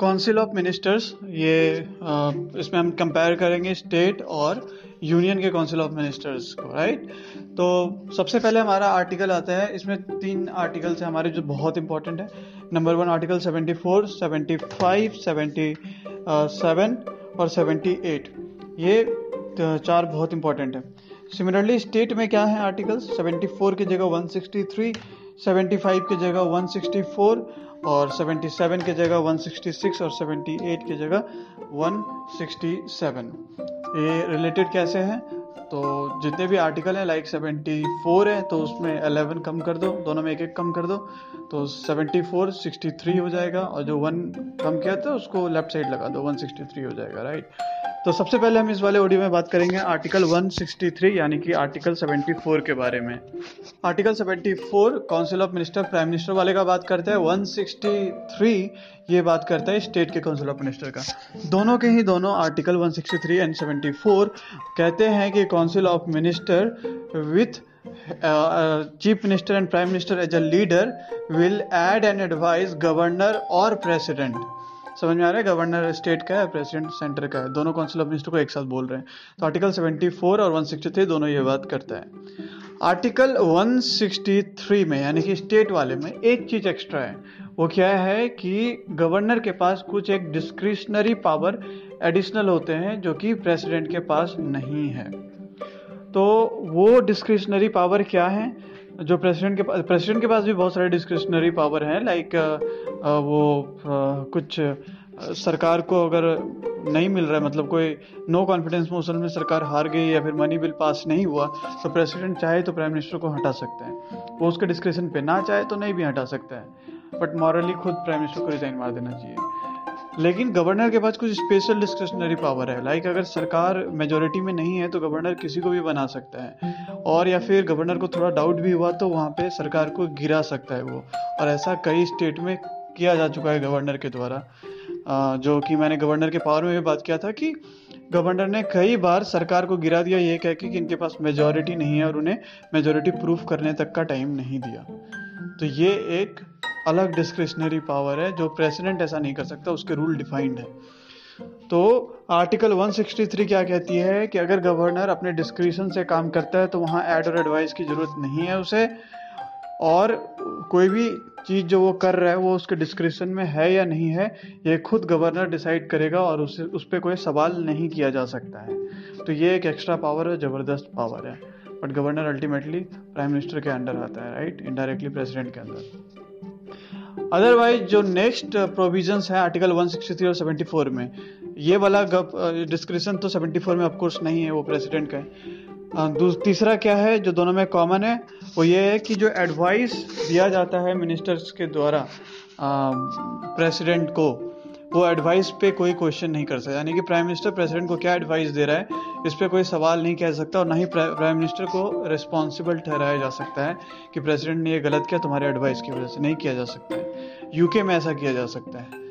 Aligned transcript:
Council 0.00 0.38
of 0.38 0.54
ministers 0.54 1.12
ये 1.24 1.54
आ, 2.02 2.30
इसमें 2.58 2.78
हम 2.80 2.90
कंपेयर 2.90 3.34
करेंगे 3.36 3.74
स्टेट 3.74 4.22
और 4.22 4.66
यूनियन 5.04 5.40
के 5.42 5.50
काउंसिल 5.50 5.80
ऑफ़ 5.80 5.92
मिनिस्टर्स 5.92 6.52
को 6.54 6.72
राइट 6.74 7.06
तो 7.56 7.66
सबसे 8.16 8.38
पहले 8.38 8.60
हमारा 8.60 8.86
आर्टिकल 8.88 9.30
आता 9.30 9.56
है 9.56 9.74
इसमें 9.74 9.96
तीन 10.02 10.48
आर्टिकल्स 10.48 11.00
हैं 11.00 11.08
हमारे 11.08 11.30
जो 11.30 11.42
बहुत 11.42 11.78
इंपॉर्टेंट 11.78 12.20
है। 12.20 12.28
नंबर 12.72 12.94
वन 12.94 13.08
आर्टिकल 13.08 13.38
74, 13.40 14.06
75, 14.12 15.18
77 15.24 16.96
और 17.38 17.48
78 17.48 18.28
ये 18.78 19.04
चार 19.60 20.06
बहुत 20.06 20.32
इंपॉर्टेंट 20.32 20.76
है। 20.76 20.82
सिमिलरली 21.36 21.78
स्टेट 21.78 22.12
में 22.12 22.28
क्या 22.28 22.44
है 22.44 22.58
आर्टिकल्स 22.60 23.08
74 23.10 23.74
की 23.74 23.84
जगह 23.84 24.04
163, 24.04 24.92
75 25.44 26.00
की 26.08 26.16
जगह 26.16 26.40
164 26.52 27.84
और 27.86 28.10
77 28.10 28.84
की 28.84 28.92
जगह 28.92 29.16
166 29.16 30.02
और 30.02 30.10
78 30.12 30.86
की 30.86 30.96
जगह 30.96 31.18
167 31.80 33.32
ये 33.96 34.26
रिलेटेड 34.28 34.72
कैसे 34.72 34.98
हैं? 34.98 35.18
तो 35.70 35.80
जितने 36.22 36.46
भी 36.46 36.56
आर्टिकल 36.56 36.96
हैं 36.96 37.04
लाइक 37.04 37.26
74 37.28 38.26
है 38.26 38.40
तो 38.42 38.58
उसमें 38.58 39.02
11 39.02 39.40
कम 39.46 39.60
कर 39.60 39.76
दो, 39.76 39.90
दोनों 40.04 40.22
में 40.22 40.32
एक 40.32 40.40
एक 40.40 40.56
कम 40.56 40.72
कर 40.72 40.86
दो। 40.86 40.96
तो 41.50 41.66
74 41.66 42.50
63 42.52 43.18
हो 43.20 43.28
जाएगा 43.28 43.60
और 43.60 43.82
जो 43.82 43.98
वन 43.98 44.20
कम 44.62 44.78
किया 44.78 44.96
था, 44.96 45.14
उसको 45.14 45.48
लेफ़्ट 45.48 45.72
साइड 45.72 45.90
लगा 45.90 46.08
दो 46.08 46.22
163 46.22 46.84
हो 46.84 46.90
जाएगा 46.90 47.22
राइट 47.22 47.48
तो 48.06 48.12
सबसे 48.12 48.38
पहले 48.38 48.58
हम 48.60 48.68
इस 48.70 48.80
वाले 48.82 48.98
ऑडियो 48.98 49.20
में 49.20 49.30
बात 49.30 49.48
करेंगे 49.52 49.76
आर्टिकल 49.76 50.24
163 50.24 51.16
यानी 51.16 51.38
कि 51.38 51.52
आर्टिकल 51.52 51.94
74 51.94 52.60
के 52.66 52.74
बारे 52.80 53.00
में। 53.00 53.14
Article 53.84 54.14
74 54.14 54.98
council 55.10 55.42
of 55.42 55.52
minister 55.52 55.82
prime 55.84 56.08
minister 56.08 56.32
वाले 56.32 56.52
का 56.54 56.64
बात 56.64 56.86
करते 56.88 57.10
हैं। 57.10 57.18
163 57.18 58.52
ये 59.10 59.22
बात 59.22 59.46
करता 59.48 59.72
है 59.72 59.80
स्टेट 59.80 60.10
के 60.10 60.20
काउंसिल 60.20 60.48
ऑफ़ 60.48 60.56
मिनिस्टर 60.60 60.90
का। 60.90 61.02
दोनों 61.50 61.76
के 61.78 61.88
ही 61.88 62.02
दोनों 62.02 62.34
आर्टिकल 62.34 62.76
163 62.78 63.38
एंड 63.40 63.54
74 63.54 64.28
कहते 64.76 65.08
हैं 65.08 65.30
कि 65.32 65.44
council 65.54 65.86
of 65.86 66.10
minister 66.10 66.60
with 67.34 67.60
chief 69.02 69.24
minister 69.24 69.54
and 69.54 69.68
prime 69.70 69.88
minister 69.88 70.20
as 70.20 70.34
a 70.34 70.38
leader 70.38 70.92
will 71.32 71.60
aid 71.60 72.04
and 72.04 72.20
advise 72.20 72.76
governor 72.84 73.46
और 73.60 73.74
प्रेसिडेंट 73.86 74.36
समझ 75.00 75.16
में 75.16 75.24
आ 75.24 75.30
रहा 75.30 75.38
है? 75.38 75.44
गवर्नर 75.44 75.92
स्टेट 75.92 76.22
का 76.22 76.34
है 76.34 76.46
प्रेसिडेंट 76.46 76.90
सेंटर 76.90 77.26
का। 77.26 77.38
है 77.38 77.52
दोनों 77.52 77.72
काउंसिल 77.72 78.02
ऑफ़ 78.02 78.08
मिनिस्टर 78.08 78.30
को 78.30 78.38
एक 78.38 78.50
साथ 78.50 78.62
बोल 78.62 78.86
रहे 78.86 78.98
हैं। 78.98 79.06
तो 79.40 79.46
आर्टिकल 79.46 79.70
74 79.70 80.40
और 80.40 80.52
163 80.52 81.06
दोनों 81.06 81.28
ये 81.28 81.40
बात 81.40 81.66
करता 81.66 81.94
है। 81.94 82.04
आर्टिकल 82.82 83.36
163 83.36 84.84
में, 84.84 85.02
यानी 85.02 85.22
कि 85.22 85.36
स्टेट 85.36 85.70
वाले 85.70 85.96
में, 85.96 86.12
एक 86.12 86.50
चीज़ 86.50 86.68
एक्स्ट्रा 86.68 87.00
है। 87.00 87.16
वो 87.58 87.68
क्या 87.68 87.88
है 87.88 88.28
कि 88.28 88.84
गवर्नर 88.90 89.38
के 89.38 89.52
पास 89.52 89.84
कुछ 89.90 90.10
एक 90.10 90.32
डिस्क्रिशनरी 90.32 91.14
पावर 91.14 91.58
एडिशनल 92.02 92.48
होते 92.48 92.72
हैं 92.72 93.00
जो 93.00 93.14
कि 93.14 93.34
प्रेसिडेंट 93.34 93.90
के 93.90 93.98
पास 93.98 94.36
नहीं 94.38 94.88
है। 94.88 95.10
तो 96.12 96.50
वो 96.62 97.00
डिस्क्रिशनरी 97.00 97.68
पावर 97.68 98.02
क्या 98.02 98.26
है? 98.26 98.75
जो 99.02 99.16
प्रेसिडेंट 99.18 99.56
के 99.56 99.62
पास 99.62 99.80
प्रेसिडेंट 99.86 100.20
के 100.20 100.26
पास 100.26 100.44
भी 100.44 100.52
बहुत 100.52 100.74
सारे 100.74 100.88
डिस्क्रिशनरी 100.88 101.50
पावर 101.50 101.84
हैं 101.84 102.00
लाइक 102.04 102.34
वो 103.04 103.40
कुछ 104.34 104.60
सरकार 105.36 105.80
को 105.80 106.04
अगर 106.06 106.24
नहीं 106.92 107.08
मिल 107.08 107.24
रहा 107.24 107.38
है 107.38 107.44
मतलब 107.44 107.68
कोई 107.68 107.96
नो 108.30 108.44
कॉन्फिडेंस 108.46 108.88
मोशन 108.92 109.16
में 109.16 109.28
सरकार 109.28 109.62
हार 109.64 109.88
गई 109.88 110.06
या 110.08 110.20
फिर 110.20 110.32
मनी 110.34 110.58
बिल 110.58 110.70
पास 110.80 111.02
नहीं 111.06 111.26
हुआ 111.26 111.46
तो 111.82 111.90
प्रेसिडेंट 111.90 112.38
चाहे 112.38 112.62
तो 112.62 112.72
प्राइम 112.72 112.92
मिनिस्टर 112.92 113.18
को 113.18 113.28
हटा 113.28 113.52
सकते 113.52 113.84
हैं। 113.84 114.38
वो 114.38 114.48
उसके 114.48 114.66
डिस्क्रिप्शन 114.66 115.08
पे 115.08 115.20
ना 115.22 115.40
चाहे 115.42 115.64
तो 115.64 115.76
नहीं 115.76 115.94
भी 115.94 116.02
हटा 116.02 116.24
सकता 116.24 116.56
है। 116.56 117.20
बट 117.20 117.36
मॉरली 117.36 117.72
खुद 117.74 117.94
प्राइम 117.94 118.20
मिनिस्टर 118.20 118.40
को 118.40 118.48
रिजाइन 118.48 118.74
मार 118.74 118.92
देना 118.92 119.10
चाहिए। 119.10 119.36
लेकिन 120.18 120.50
गवर्नर 120.52 120.90
के 120.90 120.98
पास 120.98 121.16
कुछ 121.16 121.30
स्पेशल 121.32 121.80
डिस्क्रिशनरी 121.80 122.34
पावर 122.34 122.70
है। 122.70 122.84
लाइक 122.84 123.06
अगर 123.06 123.22
सरकार 123.24 123.78
मेजोरिटी 123.94 124.40
में 124.40 124.52
नहीं 124.52 124.76
है 124.78 124.88
तो 124.88 125.00
गवर्नर 125.00 125.34
किसी 125.34 125.60
को 125.60 125.70
भी 125.70 125.80
बना 125.80 126.06
सकता 126.06 126.42
है। 126.42 127.02
और 127.06 127.28
या 127.28 127.38
फिर 127.38 127.64
गवर्नर 127.64 127.98
को 127.98 128.08
थोड़ा 128.08 128.30
डाउट 128.30 128.60
भी 128.60 128.70
हुआ 128.70 128.90
तो 128.92 129.08
वहाँ 129.08 129.28
पे 129.30 129.48
सरकार 129.50 129.90
को 129.90 130.06
गिरा 130.14 130.40
सकता 130.44 130.74
है 130.74 130.82
वो। 130.82 131.04
और 131.40 131.48
ऐसा 131.48 131.74
कई 131.84 132.04
स्टेट 132.06 132.38
में 132.40 132.56
किया 132.96 133.14
जा 133.14 133.28
चुका 133.28 133.50
है 133.50 133.60
गवर्नर 133.60 133.96
के 133.96 134.08
द्वारा। 134.08 134.42
जो 135.38 135.58
कि 135.60 135.76
मैंने 135.76 135.96
गवर्नर 135.96 136.30
के 136.30 136.38
पावर 136.38 136.64
में 136.64 136.72
भी 136.72 136.80
बात 136.80 137.02
किया 137.06 137.18
था 137.18 137.30
कि 137.30 137.52
गवर्नर 138.12 138.46
ने 138.46 138.62
कई 138.62 138.96
बार 138.96 139.22
सरकार 139.24 139.66
को 139.66 139.76
गिरा 139.76 140.02
दिया, 140.02 140.18
ये 140.18 140.36
कह 140.38 140.54
के 140.54 140.68
कि 140.68 140.78
इनके 140.78 140.96
पास 140.96 141.16
मेजोरिटी 141.20 141.76
नहीं 141.76 141.98
है 141.98 142.04
और 142.04 142.16
उन्हें 142.16 142.38
मेजोरिटी 142.74 143.10
प्रूफ 143.12 143.44
करने 143.48 143.72
तक 143.72 143.92
का 143.92 144.02
टाइम 144.04 144.34
नहीं 144.36 144.60
दिया। 144.60 144.82
तो 145.60 145.66
ये 145.66 145.90
एक 146.20 146.40
अलग 146.86 147.14
डिस्क्रिशनरी 147.16 147.78
पावर 147.82 148.20
है, 148.20 148.30
जो 148.32 148.48
प्रेसिडेंट 148.50 149.02
ऐसा 149.02 149.18
नहीं 149.18 149.34
कर 149.34 149.44
सकता, 149.44 149.72
उसके 149.72 149.94
रूल 149.94 150.16
डिफाइंड 150.16 150.58
है। 150.58 150.66
तो 151.70 151.80
आर्टिकल 152.30 152.72
163 152.72 153.44
क्या 153.46 153.62
कहती 153.62 153.96
है 153.96 154.26
कि 154.26 154.38
अगर 154.38 154.60
गवर्नर 154.60 155.08
अपने 155.08 155.32
डिस्क्रिशन 155.32 155.88
से 155.90 156.04
काम 156.04 156.28
करता 156.30 156.58
है 156.58 156.66
तो 156.66 156.78
वहाँ 156.80 157.02
एड 157.08 157.26
और 157.26 157.38
एडवाइस 157.40 157.72
की 157.72 157.84
ज़रूरत 157.84 158.14
नहीं 158.18 158.46
है 158.46 158.58
उसे, 158.58 158.88
और 159.80 160.14
कोई 160.70 160.88
भी 160.88 161.08
चीज़ 161.46 161.66
जो 161.66 161.80
वो 161.80 161.92
कर 161.92 162.14
रहा 162.14 162.30
है, 162.30 162.36
वो 162.36 162.54
उसके 162.54 162.76
डिस्क्रिप्शन 162.76 163.28
में 163.28 163.44
है 163.44 163.72
या 163.72 163.84
नहीं 163.84 164.08
है, 164.10 164.26
ये 164.66 164.78
खुद 164.78 165.04
गवर्नर 165.04 165.48
डिसाइड 165.48 165.88
करेगा 165.90 166.20
और 166.20 166.40
उसे, 166.40 166.62
उस 166.62 166.84
पर 166.84 166.98
कोई 166.98 167.16
सवाल 167.16 167.56
नहीं 167.64 167.88
किया 167.88 168.10
जा 168.10 168.24
सकता 168.26 168.60
है। 168.60 168.78
तो 169.18 169.32
ये 169.32 169.54
एक 169.56 169.66
एक्स्ट्रा 169.66 169.96
पावर 169.96 170.28
है, 170.28 170.36
ज़बरदस्त 170.38 170.90
पावर 170.96 171.26
है। 171.28 171.38
But 171.82 171.92
governor 171.92 172.26
ultimately 172.26 172.80
prime 172.80 173.30
minister 173.30 173.60
के 173.60 173.70
अंडर 173.70 173.96
आता 173.98 174.24
है 174.24 174.34
राइट 174.34 174.62
इनडायरेक्टली 174.62 175.08
प्रेसिडेंट 175.08 175.54
के 175.54 175.60
अंदर। 175.60 176.15
अदरवाइज़ 177.16 177.82
जो 177.82 178.00
नेक्स्ट 178.02 178.56
प्रोविजंस 178.56 179.30
है 179.30 179.38
आर्टिकल 179.38 179.72
163 179.72 180.26
और 180.26 180.34
74 180.34 180.88
में, 180.88 181.10
ये 181.58 181.76
वाला 181.76 182.02
डिस्क्रिप्शन 182.70 183.16
तो 183.16 183.28
74 183.28 183.76
में 183.76 183.84
ऑफकोर्स 183.84 184.22
नहीं 184.22 184.42
है, 184.42 184.50
वो 184.50 184.62
प्रेसिडेंट 184.62 185.10
का 185.10 185.18
है। 185.18 185.26
तीसरा 186.44 186.74
क्या 186.76 186.96
है, 186.96 187.18
जो 187.18 187.32
दोनों 187.32 187.52
में 187.52 187.66
कॉमन 187.66 188.04
है, 188.04 188.16
वो 188.56 188.64
ये 188.64 188.80
है 188.80 188.98
कि 188.98 189.14
जो 189.14 189.28
एडवाइस 189.28 189.92
दिया 190.28 190.48
जाता 190.48 190.80
है 190.80 190.94
मिनिस्टर्स 190.94 191.50
के 191.50 191.66
द्वारा 191.66 192.06
प्रेसिडेंट 192.60 194.10
को 194.10 194.28
वो 194.92 195.06
एडवाइस 195.06 195.50
पे 195.60 195.70
कोई 195.70 195.92
क्वेश्चन 195.92 196.30
नहीं 196.30 196.44
कर 196.44 196.58
सकता। 196.58 196.76
यानी 196.76 196.92
कि 196.92 197.00
प्राइम 197.00 197.26
मिनिस्टर 197.26 197.50
प्रेसिडेंट 197.50 197.88
को 197.88 197.96
क्या 197.96 198.14
एडवाइस 198.14 198.50
दे 198.50 198.64
रहा 198.64 198.76
है, 198.76 198.88
इस 199.26 199.34
पर 199.34 199.48
कोई 199.48 199.64
सवाल 199.64 200.02
नहीं 200.02 200.14
कह 200.16 200.32
सकता 200.32 200.58
और 200.58 200.66
ना 200.66 200.74
ही 200.74 200.84
प्राइम 200.86 201.36
मिनिस्टर 201.36 201.64
को 201.66 202.04
रिस्पॉन्सिबल 202.08 202.78
ठहराया 202.78 203.16
जा 203.16 203.30
सकता 203.30 203.64
है 203.64 203.76
कि 204.14 204.20
प्रेसिडेंट 204.20 204.62
ने 204.62 204.72
ये 204.72 204.80
गलत 204.80 205.06
किया, 205.08 205.20
तुम्हारे 205.20 205.46
एडवाइस 205.46 205.82
की 205.82 205.92
वजह 205.92 206.06
से 206.06 206.20
नहीं 206.20 206.34
किया 206.34 206.54
जा 206.54 206.64
सकता 206.64 206.96
है। 206.96 207.50
यूके 207.54 207.82
में 207.82 207.94
ऐसा 207.96 208.12
किया 208.12 208.32
जा 208.32 208.46
सकता 208.46 208.78
है। 208.78 209.04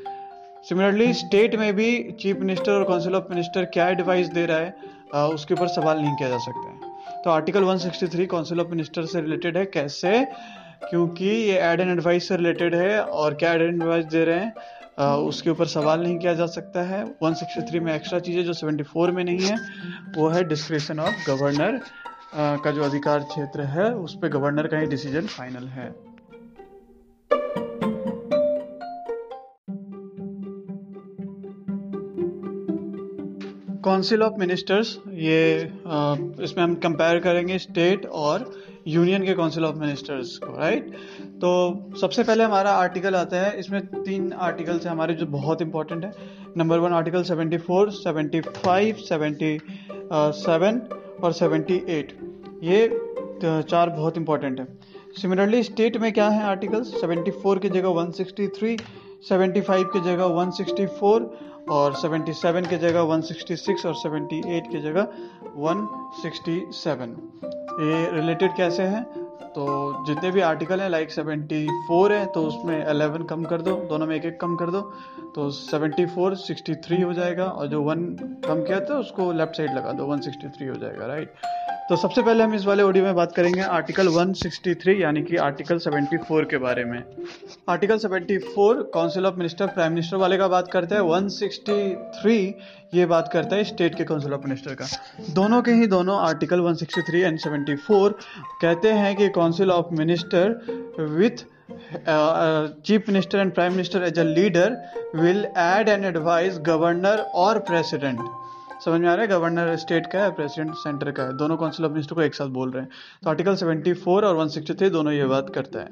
सिमिलरली 0.70 1.14
स्टेट 1.14 1.56
में 1.56 1.76
भी 1.76 2.18
चीफ 2.22 2.38
मिनिस्टर 2.38 2.72
और 2.72 2.84
काउंसिल 2.84 3.16
ऑफ़ 3.16 3.24
मिनिस्टर 3.30 3.66
क्या 3.66 3.88
एडवाइस 3.90 4.28
दे 4.30 4.46
रहा 4.46 4.58
है 4.58 5.28
उसके 5.34 5.54
ऊपर 5.54 5.68
सवाल 5.68 6.00
नहीं 6.00 6.16
किया 6.16 6.30
जा 6.30 6.38
सकता 6.38 6.70
है। 6.70 7.22
तो 7.24 7.30
आर्टिकल 7.30 7.64
163 7.66 8.26
काउंसिल 8.26 8.60
ऑफ़ 8.60 8.68
मिनिस्टर 8.68 9.06
से 9.06 9.22
रिलेटेड 9.22 9.58
है 9.58 9.66
कैसे 9.66 10.20
क्योंकि 10.90 11.26
ये 11.26 11.58
एड 11.64 11.80
एंड 11.82 11.92
एडवाइस 11.92 12.28
से 12.28 12.36
रिलेटेड 12.38 12.76
है 12.76 13.00
और 13.02 13.34
क्या 13.34 13.54
एड 13.54 13.62
एंड 13.62 13.82
एडवाइस 13.82 14.06
दे 14.06 14.24
रहे 14.26 14.40
हैं 14.40 14.54
आ, 15.00 15.16
उसके 15.16 15.50
ऊपर 15.50 15.66
सवाल 15.68 16.02
नहीं 16.02 16.18
किया 16.18 16.34
जा 16.34 16.46
सकता 16.48 16.82
है। 16.84 17.04
163 17.24 17.80
में 17.80 17.94
एक्स्ट्रा 17.94 18.20
चीज़ें 18.20 18.44
जो 18.46 18.54
74 18.54 19.12
में 19.14 19.24
नहीं 19.24 19.40
है 19.40 19.56
वो 20.18 20.28
है 20.30 20.44
डिस्क्रिप्शन 20.48 21.00
ऑफ़ 21.00 21.26
गवर्नर 21.28 21.80
का 22.36 22.72
जो 22.72 22.84
अधिकार 22.84 23.20
क्षेत्र 23.32 23.62
है 23.74 23.94
उस 23.96 24.18
पर 24.22 24.30
गवर्नर 24.30 24.68
का 24.68 24.78
ही 24.78 24.86
डिसीज़न 24.88 25.28
फाइनल 25.28 25.68
है। 25.70 25.94
काउंसिल 33.86 34.24
ऑफ़ 34.24 34.40
मिनिस्टर्स 34.40 34.98
ये 35.24 35.42
इसमें 36.44 36.64
हम 36.64 36.76
कंपेयर 36.84 37.20
करेंगे 37.20 37.58
स्टेट 37.60 38.06
और 38.06 38.52
यूनियन 38.88 39.24
के 39.26 39.34
काउंसिल 39.34 39.66
ऑफ़ 39.66 39.76
मिनिस्टर्स 39.76 40.38
को 40.38 40.58
राइट 40.58 40.90
तो 41.42 41.50
सबसे 42.02 42.24
पहले 42.24 42.44
हमारा 42.44 42.72
आर्टिकल 42.72 43.16
आता 43.16 43.38
है। 43.38 43.60
इसमें 43.60 43.86
तीन 43.86 44.32
आर्टिकल्स 44.48 44.86
हैं 44.86 44.92
हमारे 44.92 45.14
जो 45.14 45.26
बहुत 45.28 45.62
इंपॉर्टेंट 45.62 46.06
है। 46.06 46.12
नंबर 46.58 46.80
वन 46.80 46.94
आर्टिकल 46.94 47.24
74, 47.24 47.90
75, 47.98 49.02
77 49.04 50.80
और 51.24 51.34
78 51.34 52.12
ये 52.64 52.88
चार 53.44 53.90
बहुत 53.90 54.18
इंपॉर्टेंट 54.18 54.60
है। 54.60 54.68
सिमिलरली 55.22 55.64
स्टेट 55.64 55.98
में 55.98 56.12
क्या 56.14 56.30
है 56.30 56.44
आर्टिकल्स 56.44 56.94
74 57.04 57.60
की 57.60 57.70
जगह 57.70 57.90
163, 58.02 58.78
75 59.30 59.84
की 59.94 60.00
जगह 60.02 60.26
164 60.44 61.22
और 61.72 61.94
77 61.96 62.68
की 62.70 62.78
जगह 62.78 63.02
166 63.16 63.86
और 63.86 63.96
78 63.96 64.68
की 64.72 64.80
जगह 64.82 65.08
167 65.66 67.65
ये 67.80 68.12
रिलेटेड 68.12 68.56
कैसे 68.56 68.84
हैं? 68.84 69.25
तो 69.56 69.66
जितने 70.08 70.32
भी 70.32 70.42
आर्टिकल 70.42 70.82
हैं 70.82 70.90
लाइक 70.90 71.12
74 71.12 72.12
है 72.12 72.26
तो 72.26 72.42
उसमें 72.44 72.86
11 72.86 73.24
कम 73.30 73.44
कर 73.44 73.62
दो। 73.62 73.76
दोनों 73.90 74.08
में 74.08 74.16
एक 74.16 74.26
एक 74.26 74.40
कम 74.40 74.56
कर 74.56 74.72
दो। 74.72 74.82
तो 75.36 75.50
74 75.52 76.36
63 76.38 77.04
हो 77.04 77.14
जाएगा 77.14 77.46
और 77.46 77.68
जो 77.68 77.82
वन 77.82 78.06
कम 78.48 78.64
किया 78.64 78.80
था, 78.80 79.00
उसको 79.00 79.32
लेफ़्ट 79.32 79.58
साइड 79.58 79.76
लगा 79.76 79.92
दो। 79.92 80.08
163 80.08 80.70
हो 80.70 80.76
जाएगा 80.76 81.06
राइट 81.06 81.34
तो 81.90 81.96
सबसे 81.96 82.22
पहले 82.22 82.44
हम 82.44 82.54
इस 82.54 82.66
वाले 82.66 82.84
ऑडियो 82.84 83.04
में 83.04 83.16
बात 83.16 83.32
करेंगे 83.32 83.62
आर्टिकल 83.62 84.08
163 84.10 85.02
यानी 85.02 85.22
कि 85.24 85.36
आर्टिकल 85.38 85.80
74 85.80 86.46
के 86.46 86.58
बारे 86.58 86.84
में। 86.86 87.04
Article 87.70 87.98
74 87.98 88.82
council 88.94 89.26
of 89.26 89.36
minister 89.36 89.68
prime 89.68 89.92
minister 89.92 90.18
वाले 90.18 90.38
का 90.38 90.48
बात 90.48 90.72
करता 90.72 90.96
है। 90.96 91.02
163 91.02 92.54
ये 92.94 93.06
बात 93.06 93.30
करता 93.34 93.56
है 93.56 93.64
स्टेट 93.64 93.96
के 93.96 94.04
काउंसिल 94.04 94.34
ऑफ़ 94.34 94.42
मिनिस्टर 94.42 94.74
का। 94.74 94.86
दोनों 95.34 95.62
के 95.62 95.72
ही 95.72 95.88
दोनों 95.88 96.18
आर्टिकल 96.20 96.62
163 96.62 97.24
एंड 97.24 97.40
74 97.40 98.14
कहते 98.62 98.92
हैं 98.94 99.16
कि 99.16 99.30
council 99.46 99.72
of 99.72 99.94
minister 99.94 100.54
with 101.00 101.46
chief 102.86 103.10
minister 103.10 103.40
and 103.40 103.52
prime 103.54 103.72
minister 103.72 104.04
as 104.04 104.20
a 104.20 104.24
leader 104.24 104.78
will 105.16 105.46
aid 105.58 105.90
and 105.90 106.06
advise 106.06 106.58
governor 106.64 107.18
और 107.44 107.60
प्रेसिडेंट 107.68 108.20
समझ 108.86 109.00
में 109.02 109.08
आ 109.10 109.14
रहा 109.14 109.22
है? 109.22 109.28
गवर्नर 109.28 109.76
स्टेट 109.78 110.08
का 110.12 110.20
है 110.20 110.32
प्रेसिडेंट 110.32 110.74
सेंटर 110.76 111.12
का 111.12 111.24
है। 111.24 111.36
दोनों 111.38 111.58
काउंसिल 111.58 111.86
ऑफ़ 111.86 111.92
मिनिस्टर 111.92 112.16
को 112.16 112.22
एक 112.22 112.36
साथ 112.36 112.48
बोल 112.56 112.72
रहे 112.72 112.82
हैं। 112.84 112.90
तो 113.24 113.30
आर्टिकल 113.30 113.56
74 113.56 114.24
और 114.24 114.36
163 114.38 114.90
दोनों 114.90 115.14
ये 115.14 115.26
बात 115.26 115.52
करता 115.56 115.80
है। 115.80 115.90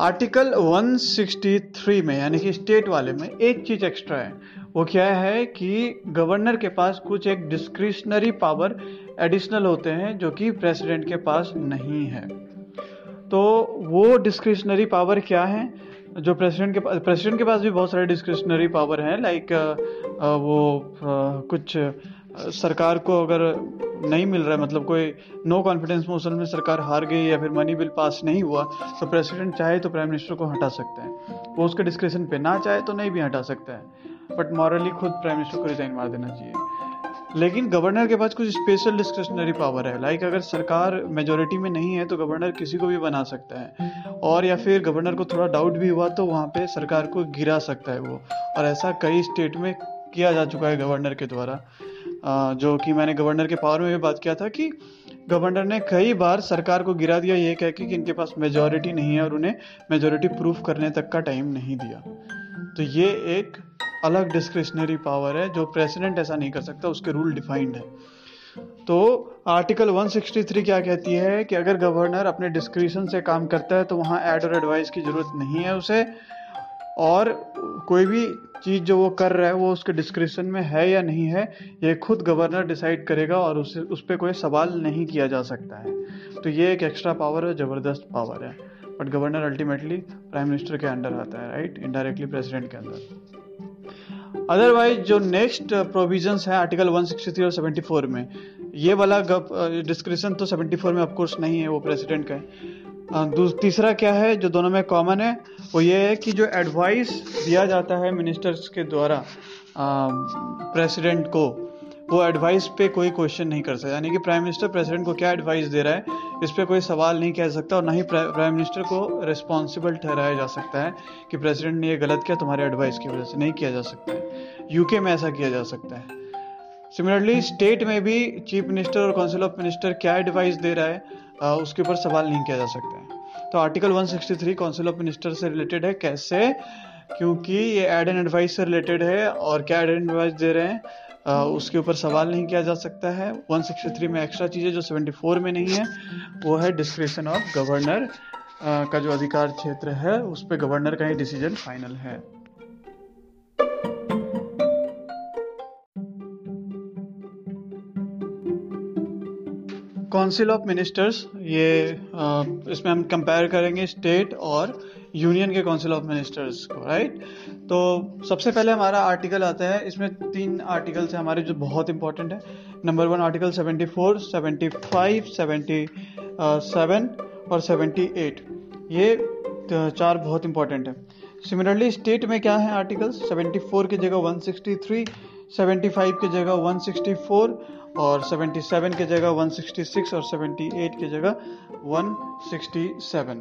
आर्टिकल 0.00 0.52
163 0.54 2.00
में, 2.02 2.18
यानी 2.18 2.38
कि 2.38 2.52
स्टेट 2.52 2.88
वाले 2.88 3.12
में 3.12 3.28
एक 3.30 3.66
चीज़ 3.66 3.84
एक्स्ट्रा 3.84 4.18
है। 4.18 4.32
वो 4.74 4.84
क्या 4.84 5.06
है 5.14 5.44
कि 5.46 6.02
गवर्नर 6.06 6.56
के 6.56 6.68
पास 6.80 7.00
कुछ 7.06 7.26
एक 7.26 7.48
डिस्क्रिशनरी 7.48 8.30
पावर 8.42 8.76
एडिशनल 9.20 9.66
होते 9.66 9.90
हैं 9.92 10.16
जो 10.18 10.30
कि 10.30 10.50
प्रेसिडेंट 10.52 11.08
के 11.08 11.16
पास 11.28 11.52
नहीं 11.56 12.04
है। 12.06 12.26
तो 13.30 13.40
वो 13.88 14.16
डिस्क्रिशनरी 14.18 14.86
पावर 14.88 15.20
क्या 15.22 15.44
है? 15.44 15.68
जो 16.18 16.34
प्रेसिडेंट 16.34 16.74
के 16.74 16.80
पास 16.80 16.98
प्रेसिडेंट 17.04 17.38
के 17.38 17.44
पास 17.44 17.60
भी 17.60 17.70
बहुत 17.70 17.90
सारे 17.90 18.06
डिस्क्रिशनरी 18.06 18.68
पावर 18.68 19.00
हैं 19.00 19.20
लाइक 19.22 19.52
वो 20.42 20.60
कुछ 21.50 21.76
सरकार 22.54 22.98
को 22.98 23.22
अगर 23.24 23.40
नहीं 24.08 24.26
मिल 24.26 24.42
रहा 24.42 24.54
है 24.54 24.62
मतलब 24.62 24.84
कोई 24.84 25.12
नो 25.46 25.60
कॉन्फिडेंस 25.62 26.04
मोशन 26.08 26.32
में 26.32 26.44
सरकार 26.46 26.80
हार 26.80 27.04
गई 27.06 27.24
या 27.24 27.38
फिर 27.40 27.50
मनी 27.50 27.74
बिल 27.74 27.88
पास 27.96 28.20
नहीं 28.24 28.42
हुआ 28.42 28.62
तो 29.00 29.06
प्रेसिडेंट 29.06 29.54
चाहे 29.54 29.78
तो 29.78 29.88
प्राइम 29.88 30.08
मिनिस्टर 30.08 30.34
को 30.34 30.46
हटा 30.46 30.68
सकते 30.68 31.02
हैं। 31.02 31.54
वो 31.56 31.64
उसके 31.64 31.82
डिस्क्रिप्शन 31.82 32.26
पे 32.26 32.38
ना 32.38 32.58
चाहे 32.58 32.80
तो 32.80 32.92
नहीं 32.92 33.10
भी 33.10 33.20
हटा 33.20 33.42
सकता 33.42 33.72
है। 33.72 34.36
बट 34.38 34.52
मॉरली 34.56 34.90
खुद 34.90 35.10
प्राइम 35.12 35.38
मिनिस्टर 35.38 35.58
को 35.58 35.64
रिजाइन 35.64 35.92
मार 35.92 36.08
देना 36.08 36.28
चाहिए। 36.28 36.52
लेकिन 37.36 37.68
गवर्नर 37.68 38.06
के 38.06 38.16
पास 38.16 38.34
कुछ 38.34 38.48
स्पेशल 38.48 38.96
डिस्क्रिशनरी 38.96 39.52
पावर 39.52 39.86
है। 39.86 40.00
लाइक 40.02 40.22
अगर 40.24 40.40
सरकार 40.42 40.94
मेजोरिटी 41.06 41.58
में 41.58 41.68
नहीं 41.70 41.94
है 41.94 42.04
तो 42.04 42.16
गवर्नर 42.16 42.50
किसी 42.50 42.78
को 42.78 42.86
भी 42.86 42.98
बना 42.98 43.22
सकता 43.24 43.60
है। 43.60 44.12
और 44.22 44.44
या 44.44 44.56
फिर 44.56 44.82
गवर्नर 44.82 45.14
को 45.14 45.24
थोड़ा 45.24 45.46
डाउट 45.46 45.78
भी 45.78 45.88
हुआ 45.88 46.08
तो 46.08 46.24
वहाँ 46.26 46.46
पे 46.46 46.66
सरकार 46.66 47.06
को 47.06 47.24
गिरा 47.32 47.58
सकता 47.58 47.92
है 47.92 48.00
वो। 48.00 48.20
और 48.56 48.64
ऐसा 48.64 48.90
कई 49.02 49.22
स्टेट 49.22 49.56
में 49.56 49.74
किया 50.14 50.32
जा 50.32 50.44
चुका 50.44 50.68
है 50.68 50.76
गवर्नर 50.76 51.14
के 51.14 51.26
द्वारा। 51.26 51.60
जो 52.54 52.76
कि 52.76 52.92
मैंने 52.92 53.14
गवर्नर 53.14 53.46
के 53.46 53.54
पावर 53.54 53.80
में 53.80 53.90
भी 53.90 53.96
बात 53.96 54.18
किया 54.22 54.34
था 54.34 54.48
कि 54.48 54.70
गवर्नर 55.30 55.64
ने 55.64 55.78
कई 55.80 56.14
बार 56.14 56.40
सरकार 56.40 56.82
को 56.82 56.94
गिरा 56.94 57.18
दिया, 57.20 57.34
ये 57.36 57.54
कह 57.54 57.70
के 57.70 57.86
कि 57.86 57.94
इनके 57.94 58.12
पास 58.12 58.32
मेजोरिटी 58.38 58.92
नहीं 58.92 59.14
है 59.14 59.22
और 59.22 59.34
उन्हें 59.34 59.54
मेजोरिटी 59.90 60.28
प्रूफ 60.28 60.62
करने 60.66 60.90
तक 60.90 61.08
का 61.08 61.20
टाइम 61.20 61.52
नहीं 61.52 61.76
दिया। 61.76 62.00
तो 62.76 62.82
ये 62.82 63.06
एक 63.38 63.56
अलग 64.04 64.32
डिस्क्रिशनरी 64.32 64.96
पावर 64.96 65.36
है, 65.36 65.48
जो 65.48 65.64
प्रेसिडेंट 65.66 66.18
ऐसा 66.18 66.36
नहीं 66.36 66.50
कर 66.50 66.60
सकता, 66.60 66.88
उसके 66.88 67.12
रूल 67.12 67.32
डिफाइंड 67.34 67.76
है। 67.76 67.82
तो 68.86 68.96
आर्टिकल 69.48 69.90
163 69.90 70.62
क्या 70.62 70.80
कहती 70.80 71.14
है 71.14 71.44
कि 71.44 71.54
अगर 71.54 71.76
गवर्नर 71.76 72.26
अपने 72.26 72.48
डिस्क्रिशन 72.48 73.06
से 73.06 73.20
काम 73.20 73.46
करता 73.46 73.76
है 73.76 73.84
तो 73.84 73.96
वहाँ 73.96 74.20
एड 74.26 74.44
और 74.44 74.56
एडवाइस 74.56 74.90
की 74.90 75.00
ज़रूरत 75.00 75.32
नहीं 75.36 75.64
है 75.64 75.76
उसे, 75.76 76.04
और 76.98 77.32
कोई 77.88 78.06
भी 78.06 78.26
चीज़ 78.64 78.82
जो 78.82 78.96
वो 78.98 79.10
कर 79.10 79.32
रहा 79.32 79.46
है, 79.46 79.54
वो 79.54 79.72
उसके 79.72 79.92
डिस्क्रिप्शन 79.92 80.46
में 80.46 80.60
है 80.62 80.88
या 80.90 81.02
नहीं 81.02 81.26
है, 81.26 81.42
ये 81.84 81.94
खुद 81.96 82.22
गवर्नर 82.22 82.66
डिसाइड 82.66 83.06
करेगा 83.06 83.36
और 83.36 83.58
उसे, 83.58 83.80
उस 83.80 84.02
पर 84.02 84.16
कोई 84.16 84.32
सवाल 84.32 84.80
नहीं 84.82 85.06
किया 85.06 85.26
जा 85.26 85.42
सकता 85.42 85.76
है। 85.76 85.92
तो 86.34 86.50
ये 86.50 86.72
एक 86.72 86.82
एक्स्ट्रा 86.82 87.12
पावर 87.12 87.46
है, 87.46 87.54
ज़बरदस्त 87.54 88.08
पावर 88.14 88.44
है। 88.44 88.56
But 89.00 89.08
governor 89.08 89.42
ultimately 89.42 89.96
prime 89.96 90.48
minister 90.48 90.76
के 90.76 90.86
अंडर 90.86 91.12
आता 91.12 91.42
है 91.42 91.50
राइट 91.50 91.78
इनडायरेक्टली 91.78 92.26
प्रेसिडेंट 92.26 92.70
के 92.70 92.76
अंदर। 92.76 93.27
अदरवाइज़ 94.50 94.98
जो 95.00 95.18
नेक्स्ट 95.18 95.74
प्रोविजंस 95.92 96.46
है 96.48 96.54
आर्टिकल 96.54 96.88
163 96.88 97.42
और 97.42 97.52
74 97.52 98.06
में, 98.06 98.28
ये 98.74 98.94
वाला 98.94 99.20
डिस्क्रिप्शन 99.82 100.34
तो 100.34 100.46
74 100.46 100.92
में 100.92 101.02
ऑफकोर्स 101.02 101.38
नहीं 101.40 101.60
है, 101.60 101.68
वो 101.68 101.80
प्रेसिडेंट 101.80 102.26
का 102.28 102.34
है। 102.34 103.56
तीसरा 103.60 103.92
क्या 103.92 104.12
है, 104.12 104.34
जो 104.36 104.48
दोनों 104.48 104.70
में 104.70 104.82
कॉमन 104.84 105.20
है, 105.20 105.32
वो 105.74 105.80
ये 105.80 105.96
है 105.98 106.16
कि 106.16 106.32
जो 106.32 106.46
एडवाइस 106.54 107.10
दिया 107.46 107.64
जाता 107.66 107.96
है 107.96 108.10
मिनिस्टर्स 108.12 108.68
के 108.68 108.84
द्वारा 108.84 109.24
प्रेसिडेंट 109.78 111.26
को 111.26 111.48
वो 112.10 112.22
एडवाइस 112.24 112.66
पे 112.68 112.88
कोई 112.88 113.10
क्वेश्चन 113.10 113.48
नहीं 113.48 113.62
कर 113.62 113.76
सकता। 113.76 113.94
यानी 113.94 114.10
कि 114.10 114.18
प्राइम 114.18 114.42
मिनिस्टर 114.42 114.68
प्रेसिडेंट 114.68 115.04
को 115.04 115.14
क्या 115.14 115.30
एडवाइस 115.30 115.66
दे 115.66 115.82
रहा 115.82 115.92
है? 115.92 116.04
इस 116.44 116.50
पर 116.50 116.64
कोई 116.64 116.80
सवाल 116.80 117.18
नहीं 117.20 117.32
कह 117.32 117.48
सकता 117.48 117.76
और 117.76 117.82
ना 117.82 117.92
ही 117.92 118.02
प्राइम 118.02 118.52
मिनिस्टर 118.52 118.82
को 118.82 119.20
रिस्पॉन्सिबल 119.24 119.96
ठहराया 119.96 120.34
जा 120.34 120.46
सकता 120.46 120.82
है 120.82 120.92
कि 121.30 121.36
प्रेसिडेंट 121.36 121.80
ने 121.80 121.88
ये 121.88 121.96
गलत 121.96 122.20
किया, 122.26 122.36
तुम्हारे 122.36 122.64
एडवाइस 122.64 122.98
की 122.98 123.08
वजह 123.08 123.24
से 123.24 123.38
नहीं 123.38 123.52
किया 123.52 123.70
जा 123.70 123.82
सकता 123.82 124.12
है। 124.12 124.30
यूके 124.70 125.00
में 125.00 125.12
ऐसा 125.12 125.30
किया 125.30 125.50
जा 125.50 125.62
सकता 125.62 125.96
है। 125.96 126.04
सिमिलरली 126.96 127.40
स्टेट 127.42 127.82
में 127.84 128.02
भी 128.04 128.44
चीफ 128.48 128.64
मिनिस्टर 128.64 129.00
और 129.00 129.12
काउंसिल 129.12 129.42
ऑफ़ 129.42 129.52
मिनिस्टर 129.58 129.92
क्या 129.92 130.16
एडवाइस 130.16 130.56
दे 130.56 130.74
रहा 130.74 130.86
है? 130.86 131.02
उसके 131.42 131.82
ऊपर 131.82 131.96
सवाल 131.96 132.26
नहीं 132.26 132.42
किया 132.44 132.56
जा 132.56 132.66
सकता 132.66 132.98
है। 132.98 133.50
तो 133.52 133.58
आर्टिकल 133.58 133.92
163 133.92 134.54
काउंसिल 134.54 134.88
ऑफ़ 134.88 134.96
मिनिस्टर 134.96 135.32
से 135.32 135.48
रिलेटेड 135.48 135.84
है। 135.84 135.92
कैसे? 135.94 136.52
क्योंकि 137.18 137.52
ये 137.52 137.86
एड 137.88 138.08
एंड 138.08 138.18
एडवाइस 138.18 138.56
से 138.56 138.64
रिलेटेड 138.64 139.02
है 139.02 139.30
और 139.30 139.62
क्या 139.62 139.80
एड 139.80 139.90
एंड 139.90 140.10
एडवाइस 140.10 140.32
दे 140.32 140.52
रहे 140.52 140.66
हैं? 140.66 140.80
उसके 141.28 141.78
ऊपर 141.78 141.94
सवाल 141.94 142.30
नहीं 142.30 142.46
किया 142.46 142.62
जा 142.62 142.74
सकता 142.76 143.10
है। 143.10 143.32
163 143.52 144.08
में 144.08 144.22
एक्स्ट्रा 144.22 144.46
चीज़ें 144.48 144.72
जो 144.72 144.82
74 144.82 145.38
में 145.38 145.50
नहीं 145.52 145.68
है, 145.68 145.84
वो 146.44 146.56
है 146.56 146.72
डिस्क्रिप्शन 146.76 147.28
ऑफ़ 147.28 147.52
गवर्नर 147.56 148.08
का 148.62 148.98
जो 148.98 149.10
अधिकार 149.10 149.48
क्षेत्र 149.52 149.90
है, 149.96 150.20
उस 150.22 150.46
पर 150.50 150.56
गवर्नर 150.56 150.94
का 150.94 151.06
ही 151.06 151.14
डिसीज़न 151.14 151.54
फाइनल 151.56 151.94
है। 151.96 152.20
काउंसिल 160.12 160.50
ऑफ़ 160.50 160.62
मिनिस्टर्स 160.66 161.24
ये 161.36 161.66
इसमें 162.72 162.90
हम 162.90 163.02
कंपेयर 163.10 163.46
करेंगे 163.48 163.86
स्टेट 163.86 164.32
और 164.34 164.80
यूनियन 165.16 165.52
के 165.54 165.62
काउंसिल 165.62 165.92
ऑफ़ 165.92 166.04
मिनिस्टर्स 166.04 166.64
को 166.66 166.84
राइट 166.86 167.20
तो 167.70 167.78
सबसे 168.28 168.50
पहले 168.50 168.72
हमारा 168.72 168.98
आर्टिकल 169.04 169.42
आता 169.44 169.64
है। 169.68 169.86
इसमें 169.86 170.14
तीन 170.14 170.60
आर्टिकल्स 170.74 171.12
हैं 171.12 171.20
हमारे 171.20 171.42
जो 171.42 171.54
बहुत 171.56 171.90
इंपॉर्टेंट 171.90 172.32
है। 172.32 172.40
नंबर 172.84 173.06
वन 173.06 173.20
आर्टिकल 173.20 173.50
74, 173.52 174.18
75, 174.24 175.26
77 175.32 177.08
और 177.52 177.60
78 177.60 178.40
ये 178.90 179.16
चार 179.70 180.18
बहुत 180.18 180.46
इंपॉर्टेंट 180.46 180.88
है। 180.88 180.94
सिमिलरली 181.48 181.90
स्टेट 181.90 182.24
में 182.24 182.40
क्या 182.40 182.56
है 182.56 182.70
आर्टिकल्स 182.72 183.20
74 183.28 183.86
की 183.86 183.96
जगह 183.96 184.16
163, 184.28 185.04
75 185.58 186.12
की 186.20 186.28
जगह 186.28 186.52
164 186.70 187.48
और 187.98 188.22
77 188.22 188.96
की 188.96 189.04
जगह 189.06 189.28
166 189.42 190.14
और 190.14 190.22
78 190.24 190.98
की 191.00 191.08
जगह 191.10 191.30
167 191.92 193.38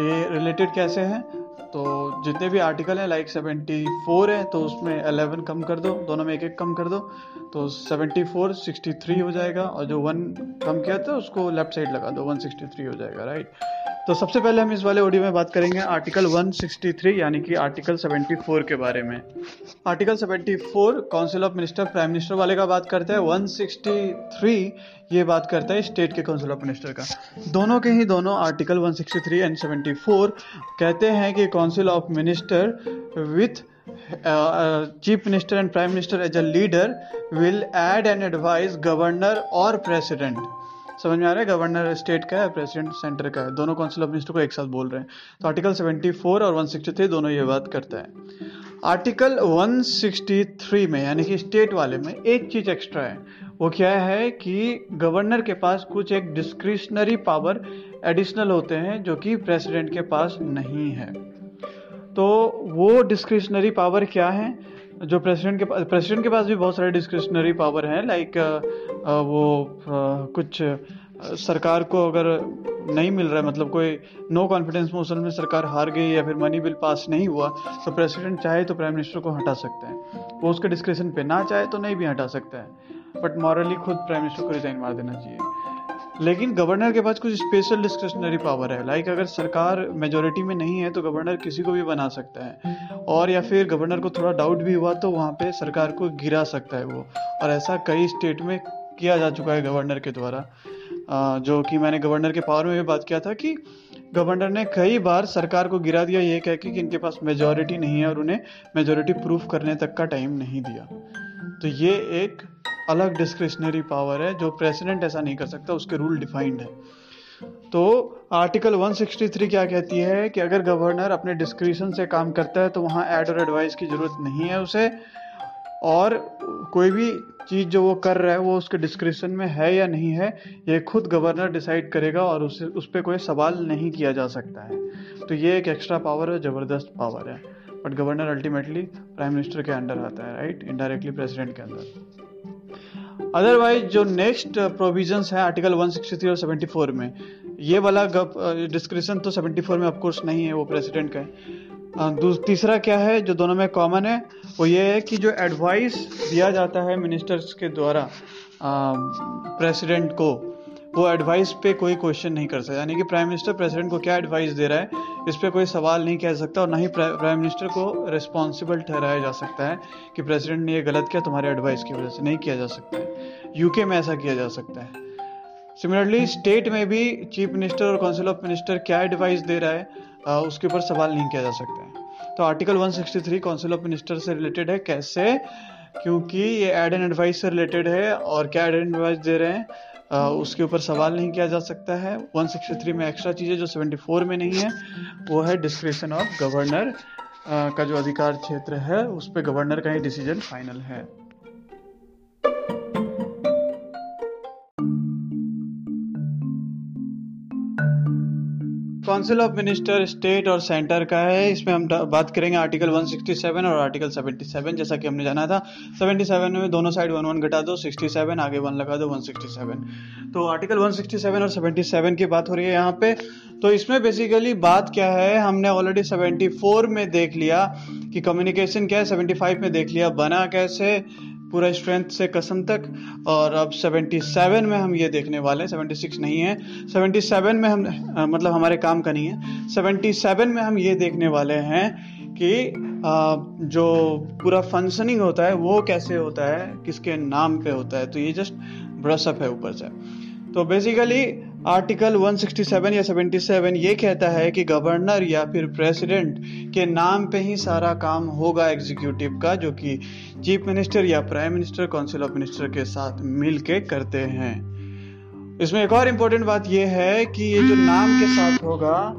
ये 0.00 0.28
रिलेटेड 0.30 0.74
कैसे 0.74 1.00
हैं? 1.02 1.22
तो 1.72 2.22
जितने 2.24 2.48
भी 2.48 2.58
आर्टिकल 2.58 2.98
हैं 2.98 3.06
लाइक 3.08 3.28
74 3.30 4.28
है 4.28 4.42
तो 4.44 4.60
उसमें 4.64 5.02
11 5.04 5.42
कम 5.48 5.62
कर 5.62 5.80
दो। 5.80 5.92
दोनों 6.06 6.24
में 6.24 6.32
एक 6.34 6.42
एक 6.42 6.58
कम 6.58 6.74
कर 6.74 6.88
दो। 6.88 6.98
तो 7.52 7.68
74 7.68 8.52
63 8.54 9.20
हो 9.22 9.30
जाएगा 9.32 9.62
और 9.62 9.84
जो 9.84 10.00
वन 10.00 10.22
कम 10.64 10.80
किया 10.80 10.98
था, 10.98 11.16
उसको 11.16 11.50
लेफ़्ट 11.50 11.74
साइड 11.74 11.92
लगा 11.92 12.10
दो। 12.10 12.24
163 12.24 12.86
हो 12.86 12.92
जाएगा 12.92 13.24
राइट 13.24 13.50
तो 14.08 14.14
सबसे 14.14 14.40
पहले 14.40 14.62
हम 14.62 14.72
इस 14.72 14.82
वाले 14.84 15.00
ऑडियो 15.00 15.22
में 15.22 15.32
बात 15.32 15.50
करेंगे 15.54 15.78
आर्टिकल 15.78 16.26
163 16.26 17.18
यानी 17.18 17.40
कि 17.40 17.54
आर्टिकल 17.62 17.96
74 17.96 18.62
के 18.68 18.76
बारे 18.82 19.02
में। 19.02 19.16
Article 19.86 20.16
74 20.16 21.00
council 21.12 21.44
of 21.44 21.54
minister 21.54 21.84
prime 21.86 22.10
minister 22.10 22.34
वाले 22.34 22.54
का 22.56 22.66
बात 22.66 22.88
करते 22.90 23.12
हैं 23.12 23.20
163 23.20 24.54
ये 25.12 25.24
बात 25.24 25.48
करता 25.50 25.74
है 25.74 25.82
स्टेट 25.82 26.12
के 26.12 26.22
काउंसिल 26.22 26.52
ऑफ़ 26.52 26.62
मिनिस्टर 26.62 26.92
का। 26.92 27.04
दोनों 27.52 27.78
के 27.80 27.90
ही 27.98 28.04
दोनों 28.04 28.36
आर्टिकल 28.46 28.78
163 28.80 29.42
एंड 29.42 29.56
74 29.58 30.30
कहते 30.78 31.10
हैं 31.10 31.32
कि 31.34 31.46
council 31.56 31.88
of 31.88 32.12
minister 32.16 32.62
with 33.36 33.62
chief 35.04 35.26
minister 35.26 35.56
and 35.56 35.70
prime 35.72 35.90
minister 35.90 36.22
as 36.22 36.36
a 36.36 36.40
leader 36.42 36.94
will 37.34 37.62
aid 37.76 38.06
and 38.06 38.22
advise 38.22 38.78
governor 38.86 39.48
और 39.64 39.76
प्रेसिडेंट 39.88 40.38
समझ 41.02 41.18
में 41.18 41.26
आ 41.26 41.32
रहा 41.32 41.40
है? 41.40 41.46
गवर्नर 41.46 41.94
स्टेट 41.94 42.24
का 42.24 42.36
है 42.36 42.48
प्रेसिडेंट 42.48 42.92
सेंटर 42.92 43.28
का। 43.28 43.40
है 43.40 43.54
दोनों 43.54 43.74
काउंसिल 43.74 44.04
ऑफ़ 44.04 44.10
मिनिस्टर 44.10 44.32
को 44.32 44.40
एक 44.40 44.52
साथ 44.52 44.64
बोल 44.64 44.88
रहे 44.88 45.00
हैं। 45.00 45.08
तो 45.42 45.48
आर्टिकल 45.48 45.72
74 45.74 46.42
और 46.42 46.54
163 46.54 47.08
दोनों 47.08 47.30
ये 47.30 47.42
बात 47.42 47.68
करता 47.68 47.96
है। 47.96 48.06
आर्टिकल 48.84 49.38
163 49.38 50.86
में, 50.86 51.04
यानी 51.04 51.24
कि 51.24 51.38
स्टेट 51.38 51.72
वाले 51.72 51.98
में, 51.98 52.14
एक 52.14 52.52
चीज़ 52.52 52.70
एक्स्ट्रा 52.70 53.02
है। 53.02 53.18
वो 53.60 53.70
क्या 53.70 53.90
है 53.90 54.30
कि 54.30 54.86
गवर्नर 54.92 55.42
के 55.42 55.54
पास 55.54 55.86
कुछ 55.92 56.12
एक 56.12 56.34
डिस्क्रिशनरी 56.34 57.16
पावर 57.16 57.60
एडिशनल 58.04 58.50
होते 58.50 58.74
हैं 58.74 59.02
जो 59.02 59.16
कि 59.16 59.36
प्रेसिडेंट 59.36 59.92
के 59.92 60.00
पास 60.00 60.38
नहीं 60.40 60.90
है। 60.90 61.12
तो 62.14 62.52
वो 62.64 63.02
डिस्क्रिशनरी 63.02 63.70
पावर 63.70 64.04
क्या 64.04 64.28
है? 64.28 64.58
जो 65.04 65.18
प्रेसिडेंट 65.20 65.58
के 65.58 65.64
पास 65.64 65.82
प्रेसिडेंट 65.82 66.22
के 66.22 66.28
पास 66.28 66.46
भी 66.46 66.54
बहुत 66.56 66.76
सारे 66.76 66.90
डिस्क्रिशनरी 66.90 67.52
पावर 67.52 67.86
हैं 67.86 68.06
लाइक 68.06 68.36
वो 69.06 69.42
कुछ 70.36 70.62
सरकार 71.38 71.82
को 71.82 72.06
अगर 72.08 72.26
नहीं 72.94 73.10
मिल 73.10 73.26
रहा 73.26 73.40
है 73.40 73.46
मतलब 73.46 73.70
कोई 73.70 73.98
नो 74.32 74.46
कॉन्फिडेंस 74.48 74.90
मोशन 74.94 75.18
में 75.18 75.30
सरकार 75.30 75.64
हार 75.66 75.90
गई 75.90 76.08
या 76.10 76.22
फिर 76.22 76.34
मनी 76.36 76.60
बिल 76.60 76.74
पास 76.82 77.06
नहीं 77.10 77.28
हुआ 77.28 77.48
तो 77.84 77.92
प्रेसिडेंट 77.92 78.40
चाहे 78.40 78.64
तो 78.64 78.74
प्राइम 78.74 78.94
मिनिस्टर 78.94 79.20
को 79.20 79.30
हटा 79.30 79.54
सकते 79.54 79.86
हैं। 79.86 80.40
वो 80.40 80.50
उसके 80.50 80.68
डिस्क्रिप्शन 80.68 81.10
पे 81.10 81.22
ना 81.24 81.42
चाहे 81.44 81.66
तो 81.66 81.78
नहीं 81.78 81.96
भी 81.96 82.04
हटा 82.04 82.26
सकता 82.26 82.58
है। 82.58 83.22
बट 83.22 83.38
मॉरली 83.38 83.74
खुद 83.76 83.96
प्राइम 83.96 84.22
मिनिस्टर 84.22 84.42
को 84.42 84.50
रिजाइन 84.50 84.76
मार 84.78 84.94
देना 84.94 85.12
चाहिए। 85.12 85.38
लेकिन 86.20 86.52
गवर्नर 86.54 86.92
के 86.92 87.00
पास 87.00 87.18
कुछ 87.18 87.34
स्पेशल 87.34 87.82
डिस्क्रिशनरी 87.82 88.36
पावर 88.38 88.72
है। 88.72 88.86
लाइक 88.86 89.08
अगर 89.08 89.24
सरकार 89.26 89.80
मेजोरिटी 89.96 90.42
में 90.42 90.54
नहीं 90.54 90.78
है 90.80 90.90
तो 90.90 91.02
गवर्नर 91.02 91.36
किसी 91.36 91.62
को 91.62 91.72
भी 91.72 91.82
बना 91.82 92.08
सकता 92.08 92.44
है। 92.44 92.96
और 93.08 93.30
या 93.30 93.40
फिर 93.40 93.66
गवर्नर 93.68 94.00
को 94.00 94.10
थोड़ा 94.10 94.32
डाउट 94.32 94.62
भी 94.62 94.72
हुआ 94.72 94.94
तो 94.94 95.10
वहाँ 95.10 95.30
पे 95.32 95.50
सरकार 95.52 95.92
को 95.92 96.08
गिरा 96.16 96.42
सकता 96.46 96.76
है 96.76 96.84
वो। 96.84 97.06
और 97.42 97.50
ऐसा 97.50 97.76
कई 97.86 98.08
स्टेट 98.08 98.42
में 98.42 98.58
किया 98.98 99.16
जा 99.16 99.30
चुका 99.30 99.52
है 99.52 99.62
गवर्नर 99.62 99.98
के 99.98 100.10
द्वारा। 100.10 100.44
जो 101.40 101.60
कि 101.62 101.78
मैंने 101.78 101.98
गवर्नर 101.98 102.32
के 102.32 102.40
पावर 102.40 102.66
में 102.66 102.74
भी 102.74 102.82
बात 102.82 103.04
किया 103.08 103.20
था 103.20 103.32
कि 103.34 103.54
गवर्नर 104.14 104.48
ने 104.48 104.64
कई 104.64 104.98
बार 104.98 105.26
सरकार 105.26 105.68
को 105.68 105.78
गिरा 105.78 106.04
दिया, 106.04 106.20
ये 106.20 106.40
कह 106.40 106.56
के 106.56 106.70
कि 106.70 106.80
इनके 106.80 106.98
पास 106.98 107.18
मेजोरिटी 107.22 107.78
नहीं 107.78 108.00
है 108.00 108.06
और 108.06 108.18
उन्हें 108.18 108.40
मेजोरिटी 108.76 109.12
प्रूफ 109.14 109.46
करने 109.50 109.74
तक 109.74 109.94
का 109.94 110.04
टाइम 110.06 110.36
नहीं 110.38 110.62
दिया। 110.62 110.84
तो 111.62 111.68
ये 111.68 111.92
एक 112.22 112.42
अलग 112.88 113.16
डिस्क्रिशनरी 113.18 113.80
पावर 113.84 114.22
है, 114.22 114.32
जो 114.34 114.50
प्रेसिडेंट 114.52 115.04
ऐसा 115.04 115.20
नहीं 115.20 115.36
कर 115.36 115.46
सकता, 115.46 115.74
उसके 115.74 115.96
रूल 115.96 116.18
डिफाइंड 116.18 116.60
है। 116.60 116.68
तो 117.72 117.82
आर्टिकल 118.32 118.74
163 118.74 119.48
क्या 119.48 119.64
कहती 119.64 119.98
है 119.98 120.28
कि 120.28 120.40
अगर 120.40 120.62
गवर्नर 120.62 121.10
अपने 121.10 121.34
डिस्क्रिप्शन 121.34 121.90
से 121.92 122.06
काम 122.06 122.30
करता 122.32 122.60
है 122.60 122.68
तो 122.68 122.82
वहाँ 122.82 123.04
एड 123.18 123.28
और 123.28 123.40
एडवाइस 123.42 123.74
की 123.74 123.86
ज़रूरत 123.86 124.16
नहीं 124.20 124.48
है 124.48 124.60
उसे, 124.62 124.90
और 125.82 126.16
कोई 126.72 126.90
भी 126.90 127.10
चीज़ 127.48 127.68
जो 127.68 127.82
वो 127.82 127.94
कर 127.94 128.16
रहा 128.16 128.32
है, 128.32 128.38
वो 128.38 128.56
उसके 128.58 128.78
डिस्क्रिप्शन 128.78 129.30
में 129.30 129.46
है 129.46 129.74
या 129.74 129.86
नहीं 129.86 130.10
है, 130.12 130.28
ये 130.68 130.80
खुद 130.80 131.06
गवर्नर 131.06 131.50
डिसाइड 131.52 131.90
करेगा 131.92 132.22
और 132.22 132.42
उसे, 132.42 132.64
उस 132.64 132.86
पर 132.86 133.02
कोई 133.02 133.18
सवाल 133.18 133.58
नहीं 133.66 133.90
किया 133.90 134.12
जा 134.12 134.26
सकता 134.28 134.62
है। 134.62 134.78
तो 135.20 135.34
ये 135.34 135.56
एक 135.58 135.68
एक्स्ट्रा 135.68 135.98
पावर 135.98 136.30
है, 136.30 136.40
ज़बरदस्त 136.40 136.92
पावर 136.98 137.30
है। 137.30 137.40
But 137.84 137.94
governor 137.94 138.28
ultimately 138.28 138.82
prime 138.82 139.32
minister 139.32 139.62
के 139.62 139.72
अंडर 139.72 139.98
आता 139.98 140.26
है 140.26 140.36
राइट 140.36 140.64
इनडायरेक्टली 140.64 141.10
प्रेसिडेंट 141.10 141.56
के 141.56 141.62
अंदर। 141.62 142.26
अदरवाइज़ 143.34 143.84
जो 143.84 144.02
नेक्स्ट 144.04 144.58
प्रोविजंस 144.76 145.32
है 145.32 145.40
आर्टिकल 145.40 145.74
163 145.74 146.28
और 146.28 146.36
74 146.36 146.90
में, 146.90 147.12
ये 147.60 147.78
वाला 147.78 148.04
डिस्क्रिप्शन 148.72 149.18
तो 149.18 149.30
74 149.30 149.78
में 149.78 149.86
ऑफकोर्स 149.86 150.24
नहीं 150.24 150.44
है, 150.44 150.52
वो 150.52 150.64
प्रेसिडेंट 150.64 151.12
का 151.12 151.20
है। 151.20 152.36
तीसरा 152.46 152.76
क्या 152.78 152.98
है, 152.98 153.20
जो 153.20 153.34
दोनों 153.34 153.54
में 153.54 153.68
कॉमन 153.68 154.06
है, 154.06 154.18
वो 154.58 154.66
ये 154.66 154.82
है 154.82 155.00
कि 155.00 155.16
जो 155.16 155.30
एडवाइस 155.40 155.96
दिया 156.30 156.50
जाता 156.50 156.82
है 156.82 156.96
मिनिस्टर्स 156.96 157.52
के 157.52 157.68
द्वारा 157.70 158.08
प्रेसिडेंट 158.62 160.12
को, 160.12 160.32
वो 160.96 161.08
एडवाइस 161.08 161.52
पे 161.62 161.72
कोई 161.72 161.94
क्वेश्चन 161.96 162.32
नहीं 162.32 162.46
कर 162.46 162.60
सकता। 162.60 162.78
यानी 162.78 162.94
कि 162.94 163.02
प्राइम 163.02 163.26
मिनिस्टर 163.28 163.52
प्रेसिडेंट 163.52 163.90
को 163.90 163.98
क्या 163.98 164.16
एडवाइस 164.16 164.52
दे 164.52 164.66
रहा 164.66 164.78
है, 164.78 164.90
इस 165.28 165.36
पर 165.36 165.50
कोई 165.50 165.66
सवाल 165.66 166.04
नहीं 166.04 166.16
कह 166.18 166.34
सकता 166.34 166.60
और 166.60 166.68
ना 166.68 166.76
ही 166.76 166.86
प्राइम 166.88 167.38
मिनिस्टर 167.38 167.66
को 167.68 168.06
रिस्पॉन्सिबल 168.10 168.80
ठहराया 168.80 169.18
जा 169.18 169.32
सकता 169.34 169.66
है 169.66 169.78
कि 170.16 170.22
प्रेसिडेंट 170.22 170.64
ने 170.64 170.74
ये 170.74 170.82
गलत 170.82 171.08
किया, 171.10 171.22
तुम्हारे 171.22 171.48
एडवाइस 171.48 171.84
की 171.84 171.94
वजह 171.94 172.08
से 172.08 172.22
नहीं 172.22 172.36
किया 172.38 172.56
जा 172.56 172.66
सकता 172.68 172.98
है। 172.98 173.07
यूके 173.56 173.84
में 173.84 173.96
ऐसा 173.96 174.14
किया 174.14 174.34
जा 174.34 174.48
सकता 174.48 174.80
है। 174.80 175.06
सिमिलरली 175.76 176.26
स्टेट 176.26 176.68
में 176.68 176.88
भी 176.88 177.00
चीफ 177.34 177.50
मिनिस्टर 177.50 177.84
और 177.84 177.96
काउंसिल 177.96 178.28
ऑफ़ 178.28 178.36
मिनिस्टर 178.42 178.78
क्या 178.78 179.00
एडवाइस 179.02 179.40
दे 179.42 179.58
रहा 179.58 179.70
है 179.70 180.40
उसके 180.46 180.66
ऊपर 180.66 180.80
सवाल 180.80 181.12
नहीं 181.12 181.28
किया 181.28 181.42
जा 181.42 181.50
सकता 181.50 181.82
है। 181.82 182.34
तो 182.36 182.42
आर्टिकल 182.44 182.76
163 182.78 183.38
काउंसिल 183.40 183.72
ऑफ़ 183.74 183.80
मिनिस्टर 183.80 184.18
से 184.18 184.34
रिलेटेड 184.34 184.70
है 184.70 184.78
कैसे? 184.78 185.38
क्योंकि 186.02 186.38
ये 186.38 186.72
एड 186.74 186.94
एंड 186.94 187.04
एडवाइस 187.04 187.40
से 187.40 187.50
रिलेटेड 187.50 187.88
है 187.88 188.12
और 188.14 188.46
क्या 188.46 188.66
एड 188.66 188.74
एंड 188.74 188.94
एडवाइस 188.94 189.18
दे 189.18 189.36
रहे 189.38 189.52
हैं 189.52 189.66
आ, 190.12 190.28
उसके 190.28 190.62
ऊपर 190.62 190.78
सवाल 190.80 191.14
नहीं 191.14 191.30
किया 191.32 191.46
जा 191.46 191.58
सकता 191.60 191.94
है। 191.94 192.16
163 192.36 192.92
में 192.92 193.06
एक्स्ट्रा 193.08 193.32
चीज़ें 193.32 193.56
जो 193.58 193.66
74 193.66 194.24
में 194.24 194.36
नहीं 194.36 194.52
है 194.52 194.70
वो 195.30 195.40
है 195.42 195.56
डिस्क्रिप्शन 195.56 196.12
ऑफ़ 196.12 196.42
गवर्नर 196.42 196.92
का 197.48 197.84
जो 197.84 197.96
अधिकार 197.96 198.32
क्षेत्र 198.38 198.74
है 198.80 199.06
उस 199.08 199.30
पर 199.34 199.42
गवर्नर 199.42 199.80
का 199.80 199.90
ही 199.90 199.98
डिसीज़न 200.00 200.40
फाइनल 200.40 200.80
है। 200.82 201.00
काउंसिल 209.18 209.40
ऑफ़ 209.40 209.52
मिनिस्टर 209.52 210.04
स्टेट 210.06 210.48
और 210.48 210.60
सेंटर 210.60 211.04
का 211.04 211.18
है। 211.18 211.50
इसमें 211.52 211.72
हम 211.74 211.86
बात 212.10 212.30
करेंगे 212.30 212.56
आर्टिकल 212.56 212.90
167 212.90 213.64
और 213.66 213.78
आर्टिकल 213.78 214.10
77 214.10 214.76
जैसा 214.76 214.96
कि 214.96 215.06
हमने 215.06 215.24
जाना 215.24 215.46
था। 215.46 215.58
77 216.00 216.50
में 216.52 216.70
दोनों 216.70 216.90
साइड 216.90 217.12
वन 217.12 217.26
वन 217.26 217.40
घटा 217.40 217.60
दो 217.60 217.76
67 217.76 218.40
आगे 218.40 218.58
वन 218.58 218.74
लगा 218.74 218.96
दो 218.96 219.08
167 219.08 220.32
तो 220.34 220.46
आर्टिकल 220.46 220.78
167 220.80 221.42
और 221.42 221.50
77 221.50 222.16
की 222.16 222.26
बात 222.26 222.48
हो 222.48 222.54
रही 222.54 222.66
है 222.66 222.72
यहाँ 222.72 222.92
पे। 223.00 223.12
तो 223.62 223.72
इसमें 223.72 224.02
बेसिकली 224.02 224.54
बात 224.60 224.90
क्या 224.94 225.10
है? 225.12 225.36
हमने 225.38 225.68
ऑलरेडी 225.70 226.02
74 226.04 226.86
में 226.88 227.10
देख 227.10 227.36
लिया 227.36 227.64
कि 228.12 228.20
कम्युनिकेशन 228.20 228.86
क्या 228.86 228.98
है 228.98 229.04
75 229.06 229.60
में 229.60 229.70
देख 229.72 229.90
लिया, 229.90 230.08
बना 230.10 230.44
कैसे? 230.46 230.96
पूरा 231.52 231.72
स्ट्रेंथ 231.72 232.04
से 232.04 232.26
कसम 232.26 232.62
तक। 232.62 232.94
और 233.26 233.54
अब 233.54 233.70
77 233.70 234.62
में 234.62 234.78
हम 234.78 234.94
ये 234.94 235.08
देखने 235.08 235.38
वाले 235.38 235.64
हैं। 235.64 235.70
76 235.70 236.18
नहीं 236.18 236.40
है। 236.40 236.58
77 236.88 237.52
में 237.52 237.68
हम 237.68 238.14
आ, 238.18 238.26
मतलब 238.26 238.52
हमारे 238.52 238.76
काम 238.76 239.00
का 239.00 239.12
नहीं 239.12 239.26
है। 239.26 239.68
77 239.68 240.46
में 240.46 240.62
हम 240.62 240.78
ये 240.78 240.94
देखने 240.94 241.28
वाले 241.28 241.54
हैं 241.54 242.18
कि 242.34 242.68
आ, 243.06 243.36
जो 243.68 244.16
पूरा 244.42 244.60
फंक्शनिंग 244.60 245.20
होता 245.20 245.42
है 245.42 245.54
वो 245.54 245.82
कैसे 245.82 246.14
होता 246.14 246.56
है 246.56 246.74
किसके 246.86 247.16
नाम 247.16 247.58
पे 247.58 247.70
होता 247.70 247.98
है। 247.98 248.10
तो 248.10 248.18
ये 248.18 248.32
जस्ट 248.32 248.54
ब्रशअप 249.02 249.42
है 249.42 249.50
ऊपर 249.50 249.72
से। 249.72 249.86
तो 250.52 250.64
बेसिकली 250.64 251.47
आर्टिकल 251.66 252.14
167 252.14 252.92
या 252.92 253.02
77 253.02 253.76
ये 253.76 253.94
कहता 253.94 254.28
है 254.28 254.50
कि 254.50 254.64
गवर्नर 254.64 255.22
या 255.22 255.44
फिर 255.44 255.66
प्रेसिडेंट 255.66 256.38
के 256.74 256.86
नाम 256.86 257.26
पे 257.26 257.38
ही 257.38 257.56
सारा 257.56 257.94
काम 257.94 258.26
होगा 258.26 258.68
एग्जीक्यूटिव 258.68 259.38
का, 259.42 259.54
जो 259.54 259.72
कि 259.72 260.00
चीफ 260.44 260.62
मिनिस्टर 260.66 261.04
या 261.04 261.20
prime 261.20 261.52
minister, 261.52 261.86
council 261.86 262.22
of 262.22 262.32
minister 262.32 262.68
के 262.68 262.84
साथ 262.84 263.18
मिल 263.20 263.58
करते 263.60 264.18
हैं। 264.18 264.78
इसमें 265.58 265.84
एक 265.84 265.92
और 265.92 266.08
इम्पोर्टेंट 266.08 266.44
बात 266.44 266.64
यह 266.66 266.88
है 266.88 267.26
कि 267.26 267.44
ये 267.44 267.68
जो 267.68 267.74
नाम 267.74 268.20
के 268.20 268.26
साथ 268.26 268.64
होगा 268.64 269.14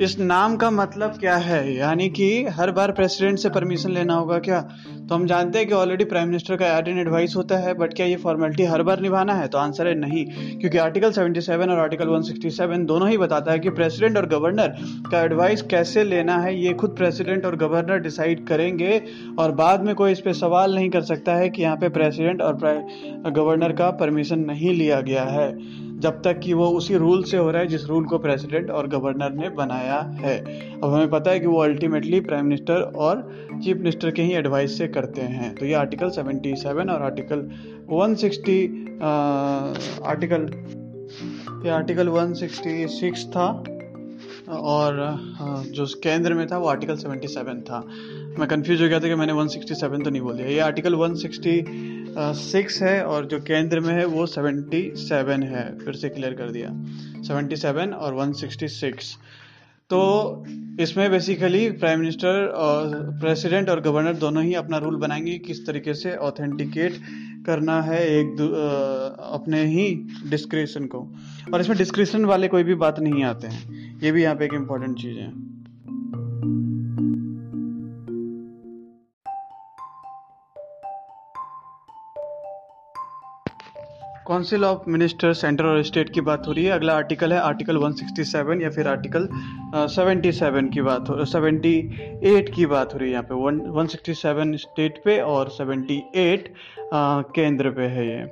इस 0.00 0.18
नाम 0.18 0.54
का 0.56 0.70
मतलब 0.70 1.16
क्या 1.20 1.34
है? 1.36 1.74
यानी 1.74 2.08
कि 2.08 2.26
हर 2.50 2.70
बार 2.70 2.92
प्रेसिडेंट 2.92 3.38
से 3.38 3.48
परमिशन 3.50 3.90
लेना 3.90 4.14
होगा 4.14 4.38
क्या? 4.38 4.60
तो 5.08 5.14
हम 5.14 5.26
जानते 5.26 5.58
हैं 5.58 5.66
कि 5.68 5.74
ऑलरेडी 5.74 6.04
प्राइम 6.04 6.28
मिनिस्टर 6.28 6.56
का 6.56 6.66
एड 6.78 6.88
एंड 6.88 6.98
एडवाइस 6.98 7.34
होता 7.36 7.56
है 7.56 7.74
बट 7.74 7.94
क्या 7.94 8.06
ये 8.06 8.16
फॉर्मेलिटी 8.16 8.64
हर 8.64 8.82
बार 8.82 9.00
निभाना 9.00 9.34
है? 9.34 9.48
तो 9.48 9.58
आंसर 9.58 9.86
है 9.86 9.94
नहीं, 9.94 10.24
क्योंकि 10.60 10.78
आर्टिकल 10.78 11.12
77 11.12 11.70
और 11.70 11.78
आर्टिकल 11.78 12.08
167 12.08 12.86
दोनों 12.86 13.08
ही 13.08 13.18
बताता 13.18 13.52
है 13.52 13.58
कि 13.58 13.70
प्रेसिडेंट 13.70 14.16
और 14.16 14.26
गवर्नर 14.28 14.76
का 15.10 15.22
एडवाइस 15.22 15.62
कैसे 15.62 16.04
लेना 16.04 16.38
है, 16.38 16.56
ये 16.64 16.72
खुद 16.74 16.96
प्रेसिडेंट 16.96 17.46
और 17.46 17.56
गवर्नर 17.56 17.98
डिसाइड 17.98 18.46
करेंगे, 18.46 19.00
और 19.38 19.52
बाद 19.52 19.84
में 19.84 19.94
कोई 19.94 20.12
इस 20.12 20.20
पर 20.20 20.32
सवाल 20.32 20.74
नहीं 20.74 20.90
कर 20.90 21.02
सकता 21.02 21.34
है 21.34 21.48
कि 21.48 21.62
यहाँ 21.62 21.76
पे 21.76 21.88
प्रेसिडेंट 21.90 22.42
और 22.42 23.30
गवर्नर 23.30 23.72
का 23.72 23.90
परमिशन 23.90 24.40
नहीं 24.40 24.74
लिया 24.74 25.00
गया 25.00 25.24
है। 25.24 25.50
जब 26.02 26.20
तक 26.22 26.38
कि 26.38 26.52
वो 26.54 26.68
उसी 26.68 26.96
रूल 26.96 27.22
से 27.24 27.36
हो 27.36 27.50
रहा 27.50 27.60
है 27.62 27.66
जिस 27.68 27.84
रूल 27.86 28.04
को 28.04 28.18
प्रेसिडेंट 28.18 28.70
और 28.70 28.86
गवर्नर 28.88 29.32
ने 29.32 29.48
बनाया 29.56 29.98
है। 30.16 30.38
अब 30.74 30.92
हमें 30.94 31.10
पता 31.10 31.30
है 31.30 31.40
कि 31.40 31.46
वो 31.46 31.62
अल्टीमेटली 31.62 32.20
प्राइम 32.20 32.44
मिनिस्टर 32.44 32.80
और 32.98 33.20
चीफ 33.64 33.76
मिनिस्टर 33.76 34.10
के 34.10 34.22
ही 34.22 34.32
एडवाइस 34.34 34.78
से 34.78 34.88
करते 34.88 35.20
हैं। 35.20 35.54
तो 35.54 35.66
ये 35.66 35.74
आर्टिकल 35.74 36.10
77 36.10 36.90
और 36.90 37.02
आर्टिकल 37.02 37.48
160 37.92 38.56
आर्टिकल 40.04 40.48
ये 41.64 41.70
आर्टिकल 41.70 42.08
166 42.08 43.24
था 43.30 43.46
और 44.50 44.96
जो 45.68 45.86
केंद्र 46.02 46.34
में 46.34 46.46
था 46.46 46.58
वो 46.58 46.68
आर्टिकल 46.68 46.96
77 46.96 47.60
था। 47.62 47.80
मैं 48.38 48.48
कंफ्यूज 48.48 48.82
हो 48.82 48.88
गया 48.88 49.00
था 49.00 49.08
कि 49.08 49.14
मैंने 49.14 49.32
167 49.32 50.04
तो 50.04 50.10
नहीं 50.10 50.22
बोल 50.22 50.36
दिया। 50.36 50.48
ये 50.48 50.58
आर्टिकल 50.60 50.94
166 52.12 52.82
है 52.82 53.04
और 53.04 53.26
जो 53.26 53.38
केंद्र 53.40 53.80
में 53.80 53.92
है 53.94 54.04
वो 54.04 54.26
77 54.26 55.42
है। 55.44 55.78
फिर 55.78 55.94
से 55.94 56.08
क्लियर 56.08 56.32
कर 56.32 56.50
दिया। 56.50 56.68
77 57.22 57.92
और 57.92 58.14
166 58.14 59.14
तो 59.90 60.00
इसमें 60.80 61.10
बेसिकली 61.10 61.70
प्राइम 61.70 62.00
मिनिस्टर 62.00 62.46
और 62.46 62.94
प्रेसिडेंट 63.20 63.68
और 63.68 63.80
गवर्नर 63.80 64.14
दोनों 64.14 64.44
ही 64.44 64.54
अपना 64.54 64.78
रूल 64.78 64.96
बनाएँगे 64.96 65.38
किस 65.38 65.66
तरीके 65.66 65.94
से 65.94 66.14
ऑथेंटिकेट 66.16 66.92
करना 67.46 67.80
है 67.82 68.00
एक 68.08 68.40
अपने 69.32 69.64
ही 69.64 69.88
डिस्क्रिप्शन 70.30 70.86
को। 70.86 71.00
और 71.54 71.60
इसमें 71.60 71.78
डिस्क्रिप्शन 71.78 72.24
वाले 72.24 72.48
कोई 72.48 72.62
भी 72.62 72.74
बात 72.74 73.00
नहीं 73.00 73.24
आते 73.24 73.46
हैं। 73.46 73.98
ये 74.02 74.12
भी 74.12 74.22
यहाँ 74.22 74.34
पे 74.34 74.44
एक 74.44 74.54
इंपॉर्टेंट 74.54 74.96
चीज़ 74.98 75.18
है। 75.18 75.32
काउंसिल 84.32 84.64
ऑफ़ 84.64 84.88
मिनिस्टर 84.90 85.32
सेंटर 85.34 85.64
और 85.64 85.82
स्टेट 85.84 86.10
की 86.10 86.20
बात 86.26 86.46
हो 86.46 86.52
रही 86.52 86.64
है। 86.64 86.70
अगला 86.72 86.92
आर्टिकल 86.96 87.32
है 87.32 87.38
आर्टिकल 87.40 87.76
167 87.78 88.62
या 88.62 88.70
फिर 88.70 88.86
आर्टिकल 88.88 89.28
सेवेंटी 89.94 90.30
सेवन 90.32 90.68
की 90.70 90.82
बात 90.82 91.08
हो 91.08 91.24
सेवेंटी 91.24 91.74
एट 92.30 92.48
की 92.54 92.66
बात 92.66 92.94
हो 92.94 92.98
रही 92.98 93.08
है 93.08 93.12
यहाँ 93.12 93.24
पे। 93.24 93.34
One 93.42 93.60
one 93.74 93.86
sixty 93.86 94.14
seven 94.14 94.56
state 94.56 95.00
पे 95.04 95.18
और 95.22 95.48
सेवेंटी 95.50 96.02
एट 96.16 96.48
केंद्र 96.94 97.70
पे 97.70 97.86
है 97.96 98.06
ये। 98.06 98.22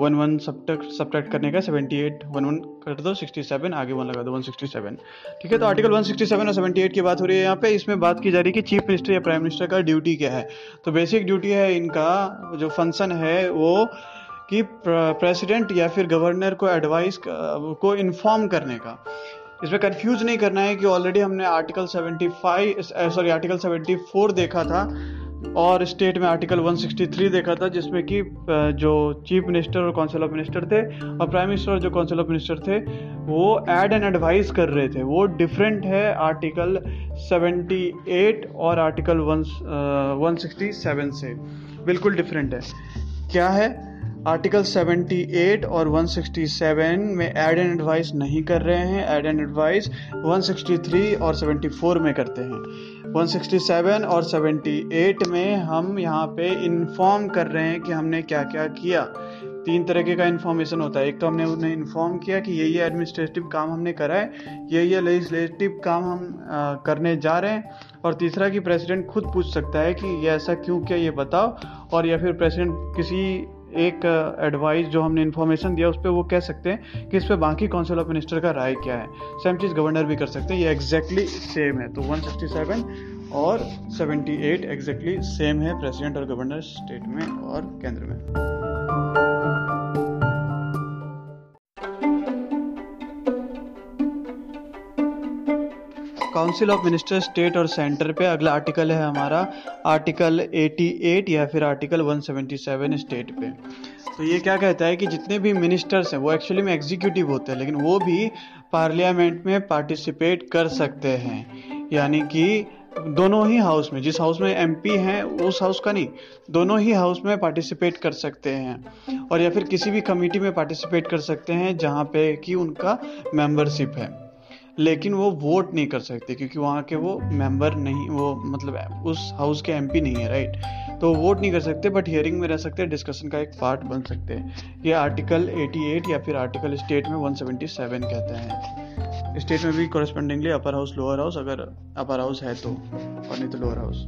वन 0.00 0.14
वन 0.14 0.36
सब्ट्रैक्ट 0.38 0.84
सब्ट्रैक्ट 0.92 1.30
करने 1.32 1.50
का 1.52 1.60
सेवेंटी 1.60 2.00
एट 2.06 2.24
वन 2.28 2.44
वन 2.44 2.56
कर 2.84 3.02
दो 3.02 3.14
सिक्सटी 3.14 3.42
सेवन 3.42 3.74
आगे 3.74 3.92
वन 3.92 4.06
लगा 4.06 4.22
दो 4.22 4.32
वन 4.32 4.42
सिक्सटी 4.42 4.66
सेवन 4.66 4.96
ठीक 5.42 5.52
है 5.52 5.58
तो 5.58 5.66
आर्टिकल 5.66 5.90
वन 5.90 6.02
सिक्सटी 6.02 6.26
सेवन 6.26 6.46
और 6.46 6.54
सेवेंटी 6.54 6.80
एट 6.80 6.92
की 6.94 7.02
बात 7.02 7.20
हो 7.20 7.26
रही 7.26 7.36
है। 7.36 7.42
यहाँ 7.42 7.56
पे 7.56 7.74
इसमें 7.74 7.98
बात 8.00 8.20
की 8.22 8.30
जा 8.30 8.40
रही 8.40 8.50
है 8.50 8.52
कि 8.52 8.68
चीफ 8.70 8.82
मिनिस्टर 8.88 9.12
या 9.12 9.20
प्राइम 9.20 9.42
मिनिस्टर 9.42 9.66
का 9.66 9.80
ड्यूटी 9.82 10.16
क्या 10.16 10.32
है। 10.32 10.48
तो 10.84 10.92
बेसिक 10.92 11.26
ड्यूटी 11.26 11.50
है 11.50 11.74
इनका, 11.76 12.10
जो 12.58 12.68
फ़ंक्शन 12.70 13.12
है, 13.12 13.50
वो 13.50 13.88
कि 14.52 14.62
प्रेसिडेंट 14.86 15.72
या 15.72 15.88
फिर 15.88 16.06
गवर्नर 16.06 16.54
को 16.54 16.68
एडवाइस 16.68 17.18
को 17.26 17.94
इन्फॉर्म 17.94 18.46
करने 18.46 18.74
का। 18.76 19.04
इसमें 19.64 19.80
कंफ्यूज 19.80 20.22
नहीं 20.22 20.38
करना 20.38 20.60
है 20.60 20.76
कि 20.76 20.86
ऑलरेडी 20.86 21.20
हमने 21.20 21.44
आर्टिकल 21.46 21.86
75 21.86 23.10
सॉरी 23.10 23.30
आर्टिकल 23.30 23.58
74 23.58 24.32
देखा 24.32 24.64
था 24.64 24.82
और 25.56 25.84
स्टेट 25.84 26.18
में 26.18 26.26
आर्टिकल 26.26 26.60
163 26.60 27.28
देखा 27.28 27.54
था, 27.54 27.68
जिसमें 27.68 28.02
कि 28.06 28.22
जो 28.78 29.12
चीफ 29.28 29.44
मिनिस्टर 29.46 29.80
और 29.80 29.92
काउंसिल 29.92 30.22
ऑफ़ 30.24 30.30
मिनिस्टर 30.30 30.64
थे 30.64 30.82
और 31.08 31.30
प्राइम 31.30 31.48
मिनिस्टर 31.48 31.72
और 31.72 31.78
जो 31.78 31.90
काउंसिल 31.90 32.20
ऑफ़ 32.20 32.26
मिनिस्टर 32.26 32.58
थे, 32.58 32.78
वो 33.26 33.64
एड 33.70 33.92
एंड 33.92 34.04
एडवाइस 34.04 34.50
कर 34.50 34.68
रहे 34.68 34.88
थे। 34.88 35.02
वो 35.02 35.24
डिफरेंट 35.38 35.86
है 35.86 36.14
आर्टिकल 36.14 36.76
78 37.28 38.50
और 38.56 38.78
आर्टिकल 38.78 39.18
167 39.20 41.10
से। 41.12 41.34
बिल्कुल 41.84 42.16
डिफरेंट 42.16 42.54
है। 42.54 42.60
क्या 43.32 43.48
है? 43.48 43.91
आर्टिकल 44.26 44.62
78 44.62 45.64
और 45.64 45.88
167 45.88 46.98
में 46.98 47.26
एड 47.26 47.58
एंड 47.58 47.72
एडवाइस 47.72 48.12
नहीं 48.14 48.42
कर 48.42 48.62
रहे 48.62 48.76
हैं। 48.76 49.18
एड 49.18 49.26
एंड 49.26 49.40
एडवाइस 49.40 49.88
163 50.14 51.14
और 51.14 51.34
74 51.34 51.98
में 51.98 52.14
करते 52.14 52.42
हैं। 52.42 52.60
167 53.12 54.04
और 54.04 54.24
78 54.24 55.26
में 55.28 55.56
हम 55.56 55.98
यहाँ 55.98 56.26
पे 56.26 56.64
इन्फॉर्म 56.64 57.28
कर 57.28 57.46
रहे 57.46 57.64
हैं 57.64 57.80
कि 57.80 57.92
हमने 57.92 58.22
क्या 58.22 58.42
क्या। 58.42 58.66
किया 58.66 59.00
तीन 59.66 59.84
तरीके 59.84 60.14
का 60.14 60.24
इन्फॉर्मेशन 60.24 60.80
होता 60.80 61.00
है। 61.00 61.08
एक 61.08 61.20
तो 61.20 61.26
हमने 61.26 61.44
उन्हें 61.44 61.72
इन्फॉर्म 61.72 62.18
किया 62.18 62.40
कि 62.40 62.52
ये 62.52 62.66
ये 62.66 62.82
एडमिनिस्ट्रेटिव 62.82 63.42
काम 63.42 63.72
हमने 63.72 63.92
करा 63.92 64.14
है। 64.14 64.32
ये 64.72 64.82
ये 64.82 65.00
लेजिस्लेटिव 65.00 65.80
काम 65.84 66.04
हम 66.04 66.46
आ, 66.50 66.74
करने 66.74 67.16
जा 67.16 67.38
रहे 67.38 67.50
हैं। 67.50 67.70
और 68.04 68.14
तीसरा 68.14 68.48
कि 68.48 68.60
प्रेसिडेंट 68.60 69.06
खुद 69.06 69.24
पूछ 69.24 69.54
सकता 69.54 69.80
है 69.80 69.94
कि 69.94 70.06
ये 70.24 70.30
ऐसा 70.30 70.54
क्यों 70.54 70.80
किया 70.80 70.98
ये 70.98 71.10
बताओ। 71.10 71.56
और 71.92 72.06
या 72.06 72.18
फिर 72.18 72.32
प्रेसिडेंट 72.32 72.70
किसी 72.72 73.46
एक 73.76 74.36
एडवाइस 74.40 74.86
जो 74.86 75.02
हमने 75.02 75.22
इन्फॉर्मेशन 75.22 75.74
दिया, 75.74 75.88
उस 75.88 75.96
पर 75.96 76.08
वो 76.08 76.22
कह 76.22 76.40
सकते 76.40 76.70
हैं 76.70 77.08
कि 77.08 77.16
इस 77.16 77.24
पर 77.24 77.36
बाकी 77.36 77.68
काउंसिल 77.68 77.98
ऑफ़ 77.98 78.08
मिनिस्टर 78.08 78.40
का 78.40 78.50
राय 78.50 78.74
क्या 78.74 78.96
है। 78.96 79.06
सेम 79.38 79.56
चीज़ 79.56 79.72
गवर्नर 79.72 80.04
भी 80.04 80.16
कर 80.16 80.26
सकते 80.26 80.54
हैं, 80.54 80.60
ये 80.60 80.70
एग्जैक्टली 80.70 81.26
सेम 81.26 81.78
है। 81.78 81.88
तो 81.92 82.02
167 82.02 82.84
और 83.32 83.58
78 83.90 84.64
एग्जैक्टली 84.64 85.16
सेम 85.22 85.60
है 85.60 85.80
प्रेसिडेंट 85.80 86.16
और 86.16 86.24
गवर्नर 86.24 86.60
स्टेट 86.60 87.06
में 87.06 87.26
और 87.42 87.78
केंद्र 87.82 88.04
में। 88.04 89.71
काउंसिल 96.42 96.70
ऑफ़ 96.70 96.84
मिनिस्टर 96.84 97.20
स्टेट 97.20 97.56
और 97.56 97.66
सेंटर 97.66 98.12
पे 98.12 98.24
अगला 98.24 98.52
आर्टिकल 98.52 98.92
है 98.92 99.02
हमारा 99.02 99.52
आर्टिकल 99.86 100.48
88 100.54 101.28
या 101.28 101.46
फिर 101.46 101.64
आर्टिकल 101.64 102.00
177 102.00 102.96
स्टेट 102.96 103.30
पे। 103.30 103.46
तो 104.16 104.24
ये 104.24 104.40
क्या 104.40 104.56
कहता 104.56 104.84
है 104.84 104.96
कि 104.96 105.06
जितने 105.06 105.38
भी 105.38 105.52
मिनिस्टर्स 105.52 106.14
हैं, 106.14 106.20
वो 106.20 106.32
एक्चुअली 106.32 106.62
में 106.62 106.74
एग्जीक्यूटिव 106.74 107.28
होते 107.28 107.52
हैं, 107.52 107.58
लेकिन 107.58 107.74
वो 107.74 107.98
भी 107.98 108.30
पार्लियामेंट 108.72 109.46
में 109.46 109.66
पार्टिसिपेट 109.66 110.50
कर 110.52 110.68
सकते 110.68 111.08
हैं। 111.08 111.64
यानी 111.92 112.20
कि 112.20 112.66
दोनों 112.98 113.48
ही 113.48 113.56
हाउस 113.56 113.90
में, 113.92 114.02
जिस 114.02 114.20
हाउस 114.20 114.40
में 114.40 114.56
एमपी 114.56 114.96
हैं, 114.96 115.22
उस 115.22 115.62
हाउस 115.62 115.80
का 115.84 115.92
नहीं, 115.92 116.08
दोनों 116.50 116.80
ही 116.80 116.92
हाउस 116.92 117.20
में 117.24 117.38
पार्टिसिपेट 117.38 117.96
कर 117.96 118.12
सकते 118.12 118.50
हैं। 118.50 118.84
और 119.32 119.40
या 119.40 119.50
फिर 119.50 119.64
किसी 119.64 119.90
भी 119.90 120.00
कमेटी 120.00 120.38
में 120.38 120.54
पार्टिसिपेट 120.54 121.06
कर 121.06 121.18
सकते 121.18 121.52
हैं, 121.52 121.76
जहाँ 121.76 122.04
पे 122.04 122.36
कि 122.36 122.54
उनका 122.54 122.98
मेंबरशिप 123.34 123.92
है। 123.96 124.31
लेकिन 124.78 125.14
वो 125.14 125.30
वोट 125.30 125.72
नहीं 125.74 125.86
कर 125.86 126.00
सकते 126.00 126.34
क्योंकि 126.34 126.58
वहाँ 126.58 126.82
के 126.82 126.96
वो 126.96 127.18
मेंबर 127.22 127.74
नहीं, 127.74 128.08
वो 128.08 128.34
मतलब 128.46 129.02
उस 129.06 129.30
हाउस 129.34 129.62
के 129.62 129.72
एमपी 129.72 130.00
नहीं 130.00 130.16
है 130.16 130.28
राइट 130.28 130.56
तो 131.00 131.12
वोट 131.14 131.40
नहीं 131.40 131.50
कर 131.52 131.60
सकते 131.60 131.90
बट 131.90 132.08
हियरिंग 132.08 132.38
में 132.40 132.46
रह 132.48 132.56
सकते 132.56 132.86
डिस्कशन 132.86 133.28
का 133.28 133.38
एक 133.38 133.50
पार्ट 133.60 133.80
बन 133.82 134.02
सकते 134.02 134.34
हैं। 134.34 134.82
ये 134.84 134.92
आर्टिकल 134.92 135.48
88 135.56 136.10
या 136.10 136.18
फिर 136.18 136.36
आर्टिकल 136.36 136.76
स्टेट 136.76 137.08
में 137.08 137.16
177 137.16 138.02
कहते 138.04 138.34
हैं। 138.34 139.40
स्टेट 139.40 139.64
में 139.64 139.76
भी 139.76 139.86
correspondingly 139.88 140.50
upper 140.50 140.74
house 140.74 140.94
lower 140.96 141.20
house 141.20 141.36
अगर 141.36 141.60
अपर 141.96 142.20
हाउस 142.20 142.42
है 142.42 142.54
तो 142.54 142.70
और 142.70 143.38
नहीं 143.38 143.48
तो 143.48 143.58
लोअर 143.58 143.78
हाउस 143.78 144.04